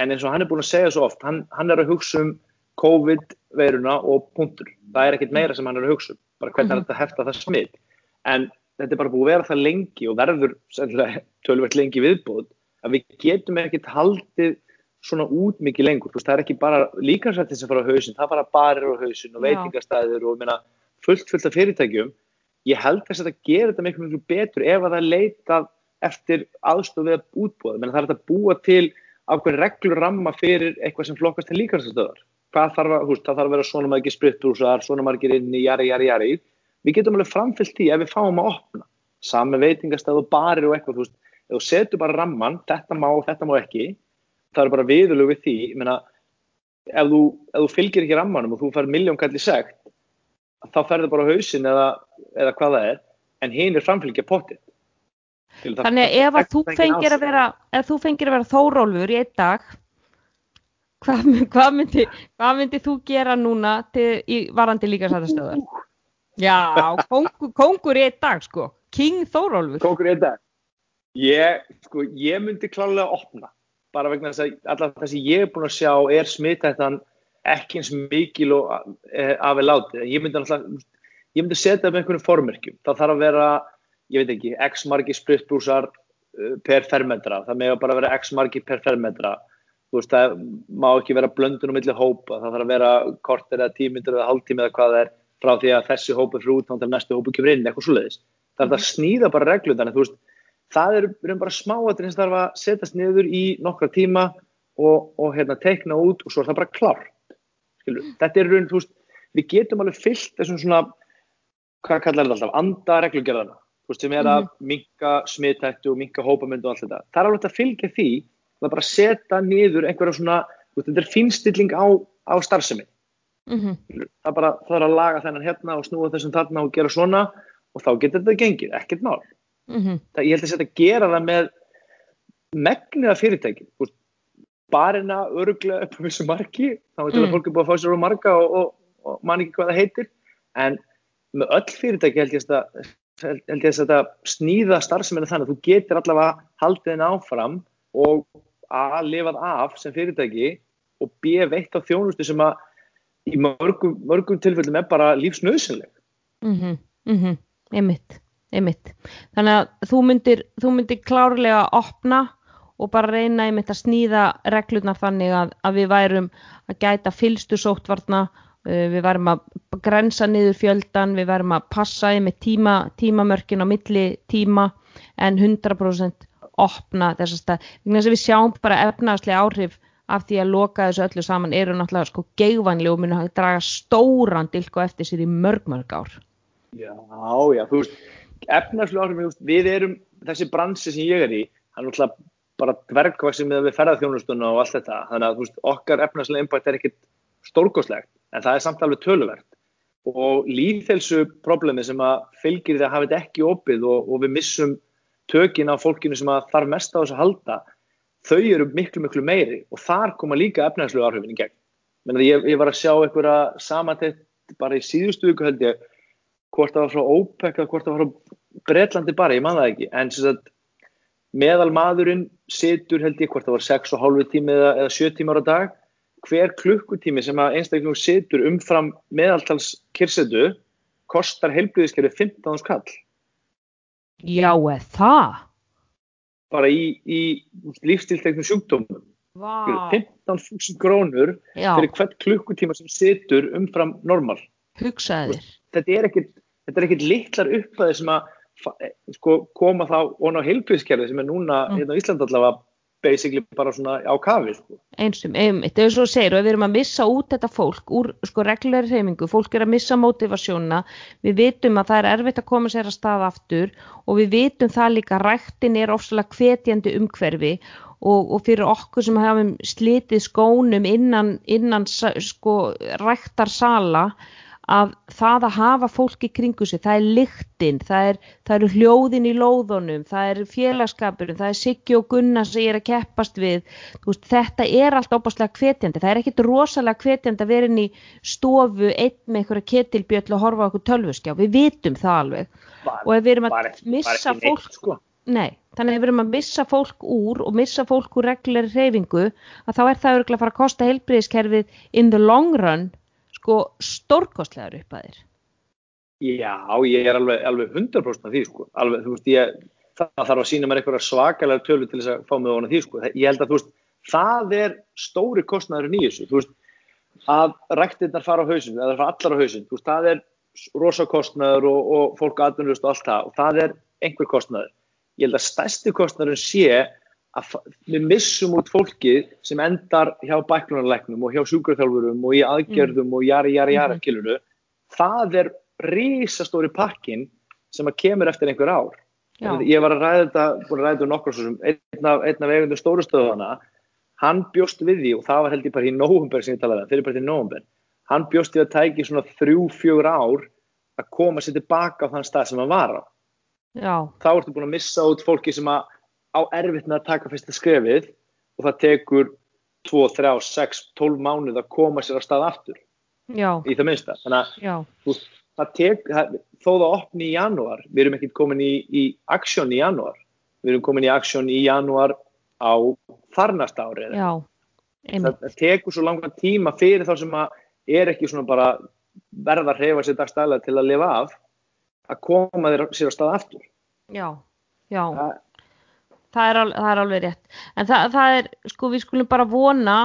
[0.00, 2.24] en eins og hann er búin að segja svo oft, hann, hann er að hugsa
[2.24, 2.34] um
[2.80, 6.70] COVID-veiruna og punktur, það er ekkit meira sem hann er að hugsa um bara hvernig
[6.70, 6.84] mm -hmm.
[6.86, 7.74] þetta að hefta það smitt
[8.32, 10.52] en þetta er bara búið að vera það lengi og verður
[11.46, 12.46] tölvert lengi viðbúð
[12.82, 14.56] að við getum ekkert haldið
[15.02, 18.32] svona út mikið lengur, veist, það er ekki bara líkansrættin sem fara á hausin, það
[18.32, 20.58] fara barir á hausin og veitingastæðir og minna,
[21.02, 22.12] fullt fullt af fyrirtækjum.
[22.70, 25.62] Ég held þess að þetta gerir þetta miklu miklu betur ef að það leita
[26.06, 28.84] eftir aðstof við að útbúða, menn það er að búa til
[29.30, 32.22] ákveðin reglur ramma fyrir eitthvað sem flokkast til líkanstöðar
[32.52, 35.64] hvað þarf að, húst, það þarf að vera svona margir spritbrúsar svona margir inn í
[35.64, 36.32] jari, jari, jari.
[36.84, 38.86] Við getum alveg framfyllt því ef við fáum að opna.
[39.22, 41.14] Sami veitingastæð og barir og eitthvað, þú veist,
[41.48, 43.86] ef þú setur bara ramman þetta má, þetta má ekki
[44.54, 45.98] það er bara viðlug við því menna,
[46.90, 47.22] ef, þú,
[47.52, 49.78] ef þú fylgir ekki rammanum og þú fær miljónkalli segt
[50.72, 51.86] þá ferður bara hausin eða,
[52.38, 53.00] eða hvað það er
[53.42, 54.60] en hinn er framfylgja potið
[55.62, 57.42] Þannig að ef að þú fengir að vera
[57.76, 59.66] ef þú fengir að vera þórólfur í einn dag
[61.04, 62.06] hvað, hvað, myndi,
[62.40, 65.60] hvað myndi þú gera núna til, í varandi líkasæðastöðar?
[66.40, 66.56] Já,
[67.10, 68.70] kongur, kongur í einn dag sko.
[68.92, 69.82] King Þórólfur.
[69.82, 70.40] Kongur í einn dag.
[71.18, 73.52] Ég, sko, ég myndi klálega opna
[73.94, 76.98] bara vegna þess að alltaf það sem ég er búin að sjá er smittættan
[77.52, 78.72] ekki eins mikil og
[79.10, 80.04] eh, afið látið.
[80.10, 80.66] Ég myndi alltaf
[81.32, 83.46] ég myndi setja með einhvern formyrkjum það þarf að vera
[84.12, 88.34] ég veit ekki, x margi spritbrúsar uh, per fermetra, það með að bara vera x
[88.36, 89.38] margi per fermetra.
[89.92, 90.36] Þú veist, það
[90.82, 92.92] má ekki vera blöndun um milli hópa, það þarf að vera
[93.28, 95.10] kortir eða tímyndur eða hálftími eða hvað það er
[95.42, 98.20] frá því að þessi hópa frá út til næstu hópa kemur inn, eitthvað svo leiðis
[98.56, 100.16] það er að snýða bara reglum, þannig þú veist
[100.72, 104.28] það er um bara smáatir eins þarf að setjast niður í nokkra tíma
[104.80, 107.02] og, og hérna, teikna út og svo er það bara klár
[107.82, 108.92] Skilur, þetta er raun, þú veist,
[109.36, 110.84] við getum alveg fyllt þessum svona,
[111.82, 113.58] hvað kallar þetta alltaf, andareglugjörðana
[113.98, 114.68] sem er að mhm.
[114.70, 117.02] minka smittættu og minka hópamöndu og allt þetta.
[117.12, 118.08] Það er alveg að fylgja því
[118.62, 120.38] að bara setja niður einhverja svona,
[120.78, 121.84] þetta er finstilling á,
[122.30, 122.86] á starfsemi.
[123.50, 124.06] Mm -hmm.
[124.22, 126.88] Það er bara, það er að laga þennan hérna og snúa þessum þarna og gera
[126.88, 127.22] svona
[127.74, 129.20] og þá getur þetta gengið, ekkert mál.
[129.70, 129.98] Mm -hmm.
[130.14, 131.50] það, ég held að þetta gera það með
[132.52, 133.66] megniða fyrirtæki,
[134.72, 137.26] barina öruglega upp á þessu marki, þá þetta mm.
[137.26, 139.70] að fólk er búið að fá sér á marka og, og, og man ekki hvað
[139.70, 140.08] það heitir,
[140.56, 140.78] en
[141.32, 142.90] með öll fyrirtæki held ég að
[143.22, 146.32] held ég að þetta snýða starfseminni þannig að þú getur allavega
[146.62, 147.56] haldið henni áfram
[147.92, 148.24] og
[148.72, 150.52] að lifað af sem fyrirtæki
[151.02, 151.46] og b.
[151.50, 152.56] veitt á þjónustu sem að
[153.30, 155.90] í mörgum, mörgum tilfellum er bara lífsnauðsynleg
[156.42, 157.36] mm -hmm, mm -hmm,
[157.72, 158.20] einmitt,
[158.52, 158.92] einmitt
[159.36, 162.22] þannig að þú myndir, þú myndir klárlega að opna
[162.82, 164.22] og bara reyna einmitt að snýða
[164.54, 166.30] reglurnar þannig að, að við værum
[166.68, 168.26] að gæta fylstu sóttvarna
[168.62, 169.40] Eh, við varum að
[169.82, 174.68] grensa niður fjöldan, við varum að passa með tíma, tímamörkin á milli tíma
[175.18, 176.28] en 100%
[176.62, 181.56] opna þessast að við sjáum bara efnaðslega áhrif af því að loka þessu öllu saman
[181.56, 185.96] eru náttúrulega sko geigvanli og munu að draga stóran dilko eftir sér í mörg mörg
[185.98, 186.14] ár.
[186.78, 186.94] Já,
[187.56, 187.98] já, þú veist,
[188.48, 191.42] efnaðslega áhrif, við erum, þessi bransi sem ég er í,
[191.76, 192.30] hann er náttúrulega
[192.62, 196.78] bara dvergvaksið með við ferðarþjónustuna og allt þetta, þannig að veist, okkar efnaðslega impact er
[196.78, 196.96] ekkit
[197.48, 199.46] stórgóðslegt en það er samt alveg töluvert.
[200.08, 204.34] Og líðhelsu problemi sem að fylgir því að hafa þetta ekki opið og, og við
[204.36, 204.74] missum
[205.30, 207.58] tökin á fólkinu sem að þarf mest á þess að halda
[208.26, 209.62] þau eru miklu miklu meiri.
[209.70, 211.54] Og þar koma líka efnæðslu áhrifin í gegn.
[212.18, 214.24] Ég, ég var að sjá einhverja samantett
[214.58, 215.82] bara í síðustu viku held ég
[216.52, 218.38] hvort það var frá OPEC eða hvort það var frá
[218.68, 220.50] Breitlandi bara, ég man það ekki en sagt,
[221.32, 225.44] meðal maðurinn situr held ég hvort það var 6,5 tími eða, eða 7 tímar á
[225.46, 225.78] dag
[226.28, 230.52] hver klukkutími sem að einstaklega situr umfram meðaltals kyrsetu
[231.10, 232.84] kostar heilblíðiskerfi 15 skall.
[234.22, 235.40] Já, eða það?
[236.52, 237.20] Bara í, í
[237.88, 239.02] lífstilteknum sjúkdómum.
[239.32, 239.88] Wow.
[240.28, 241.72] 15.000 krónur Já.
[241.78, 244.36] fyrir hvert klukkutíma sem situr umfram normal.
[244.80, 245.40] Hugsaðir.
[245.72, 246.28] Þetta er ekkit,
[246.72, 248.30] þetta er ekkit litlar uppæði sem að
[249.16, 251.80] sko, koma þá og ná heilblíðiskerfi sem er núna mm.
[251.80, 252.60] hérna á Íslanda allavega
[253.02, 254.78] basically bara svona á kafi sko.
[254.98, 258.44] einsum, einmitt, svo að segja og við erum að missa út þetta fólk úr sko
[258.46, 260.82] reglulegri reymingu, fólk er að missa motivasjónuna
[261.26, 263.72] við vitum að það er erfitt að koma sér að staða aftur
[264.06, 267.52] og við vitum það líka rættin er ofsalega hvetjandi umhverfi
[268.02, 272.56] og, og fyrir okkur sem hafum slitið skónum innan, innan sko
[273.02, 274.08] rættar sala
[274.72, 278.18] að það að hafa fólk í kringu sig, það er lyktinn, það, er,
[278.48, 282.72] það eru hljóðin í lóðunum, það er félagskapurinn, það er Siggi og Gunnar sem ég
[282.72, 283.66] er að keppast við,
[284.06, 287.88] veist, þetta er allt óbáslega hvetjandi, það er ekkit rosalega hvetjandi að vera inn í
[288.34, 292.62] stofu einn með einhverja ketilbjöll og horfa okkur tölvuskjá, við vitum það alveg.
[292.86, 294.98] Var, og ef við erum að missa fólk, neitt, sko.
[295.28, 299.28] nei, þannig ef við erum að missa fólk úr og missa fólk úr reglulegri reyfingu
[299.28, 302.88] að þá er það örgulega að fara að kosta heilbriðiskerfið in the long run
[303.42, 305.20] sko stórkostlegar upp að þér
[306.22, 306.54] Já,
[306.86, 308.68] ég er alveg, alveg 100% af því sko.
[308.78, 309.54] Alveg, veist, ég,
[309.98, 312.70] það þarf að sína mér eitthvað svakalega tölu til þess að fá mig ofan af
[312.70, 313.00] því sko.
[313.08, 313.72] Ég held að þú veist,
[314.12, 316.28] það er stóri kostnæður í þessu.
[316.30, 316.52] Þú veist,
[317.32, 320.22] að ræktinnar fara á hausin, eða fara allar á hausin, þú veist, það er
[320.84, 323.76] rosa kostnæður og, og fólk aðdunust og allt það og það er
[324.06, 324.72] einhver kostnæður.
[325.18, 326.68] Ég held að stærsti kostnæðurinn sé
[327.38, 327.54] að
[327.88, 333.14] við missum út fólki sem endar hjá bæklunarleiknum og hjá sjúkarþjálfurum og í aðgerðum mm.
[333.16, 334.02] og jari, jari, jari, mm.
[334.04, 334.38] kiluru.
[334.92, 335.52] Það er
[335.88, 337.26] rísastóri pakkin
[337.72, 338.98] sem að kemur eftir einhver ár.
[339.40, 339.54] Já.
[339.64, 342.52] Ég var að ræða þetta, búin að ræða þetta um nokkur sem einn af, af
[342.52, 343.52] eigundum stórustöðana,
[344.22, 346.84] hann bjóst við því og það var held ég bara í nógumber sem ég talaði,
[346.84, 347.64] um, fyrir bara til nógumber,
[348.12, 350.44] hann bjóst við að tæki svona þrjú, fjögur ár
[351.00, 353.02] að koma sér tilbaka á þann stað sem hann var á.
[353.72, 353.96] Já.
[354.20, 355.88] Þá ertu búin að missa út fólki sem að
[356.32, 358.08] á erfitt með að taka fyrsta skrefið
[358.58, 359.30] og það tekur
[359.88, 362.78] 2, 3, 6, 12 mánuð að koma sér á stað aftur.
[363.32, 363.60] Já.
[363.66, 364.16] Í það minnsta.
[364.22, 365.26] Þannig að veist,
[365.58, 369.04] það tek, það, þó það opni í janúar, við erum ekkert komin í, í
[369.34, 370.16] aksjón í janúar,
[370.62, 372.16] við erum komin í aksjón í janúar
[372.62, 372.74] á
[373.34, 374.16] þarnast árið.
[375.02, 377.56] Það, það tekur svo langa tíma fyrir þá sem að
[377.90, 378.68] er ekki svona bara
[379.44, 381.32] verða að reyfa sér dagstæla til að lifa af,
[382.12, 383.64] að koma þér sér á stað aftur.
[384.12, 384.28] Já,
[384.92, 385.02] já.
[385.02, 385.32] Það,
[386.32, 387.58] Það er, alveg, það er alveg rétt.
[387.76, 389.96] En það, það er, sko, við skulum bara vona,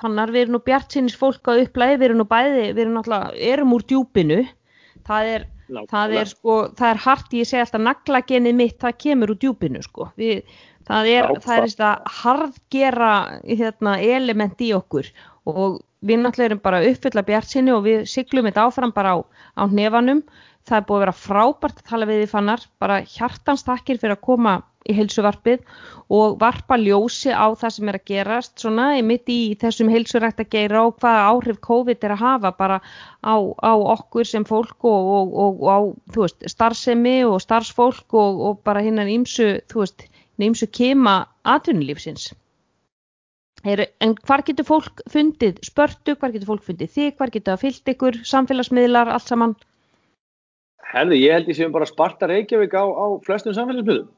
[0.00, 2.82] þannig að við erum nú bjart sinnis fólk á upplæði, við erum nú bæði, við
[2.84, 4.40] erum náttúrulega, erum úr djúpinu,
[5.06, 5.46] það er,
[5.92, 9.84] það er sko, það er hart, ég segi alltaf naglagenið mitt, það kemur úr djúpinu
[9.86, 10.42] sko, við,
[10.90, 13.14] það er, Já, það er þetta hardgera
[13.46, 15.14] hérna, element í okkur.
[15.50, 19.18] Og við náttúrulega erum bara uppfylla bjartsinni og við syklum þetta áfram bara á,
[19.54, 20.22] á nefanum,
[20.68, 24.16] það er búið að vera frábært að tala við því fannar, bara hjartans takkir fyrir
[24.16, 24.58] að koma
[24.88, 25.64] í heilsuvarpið
[26.16, 30.50] og varpa ljósi á það sem er að gerast svona mitt í þessum heilsurækt að
[30.54, 35.10] gera og hvaða áhrif COVID er að hafa bara á, á okkur sem fólk og,
[35.16, 35.78] og, og, og á
[36.16, 40.06] veist, starfsemi og starfsfólk og bara hinnan ímsu, þú veist,
[40.40, 42.30] ímsu kema atvinnulífsins.
[43.68, 47.90] En hvar getur fólk fundið spörtu, hvar getur fólk fundið þig, hvar getur það fyllt
[47.92, 49.52] ykkur, samfélagsmiðlar, allt saman?
[50.90, 54.08] Herði, ég held ég sem bara sparta Reykjavík á, á flestum samfélagsmiðlum.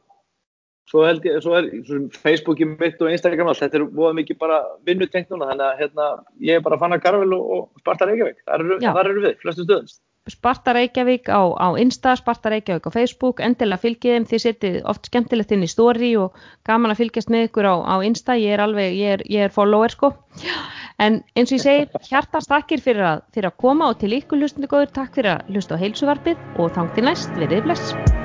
[0.91, 4.39] Svo held ég, svo er svo Facebooki mitt og Instagram allt, þetta er búið mikið
[4.41, 6.07] bara vinnutengt núna, þannig að hérna,
[6.43, 9.37] ég er bara að fanna Garvel og, og Sparta Reykjavík, þar eru, þar eru við,
[9.45, 9.93] flestu stöðum.
[10.31, 15.11] Sparta Reykjavík á, á Insta, Sparta Reykjavík á Facebook, endilega fylgjið þeim, þið setið oft
[15.11, 18.63] skemmtilegt inn í stóri og gaman að fylgjast með ykkur á, á Insta, ég er
[18.63, 20.15] alveg, ég er, ég er follower sko,
[21.03, 24.39] en eins og ég segi, hjartast takkir fyrir að, fyrir að koma og til ykkur
[24.39, 28.22] hlustundu góður, takk fyrir að hlusta á heilsuvarpið og þang til næst, verið bless.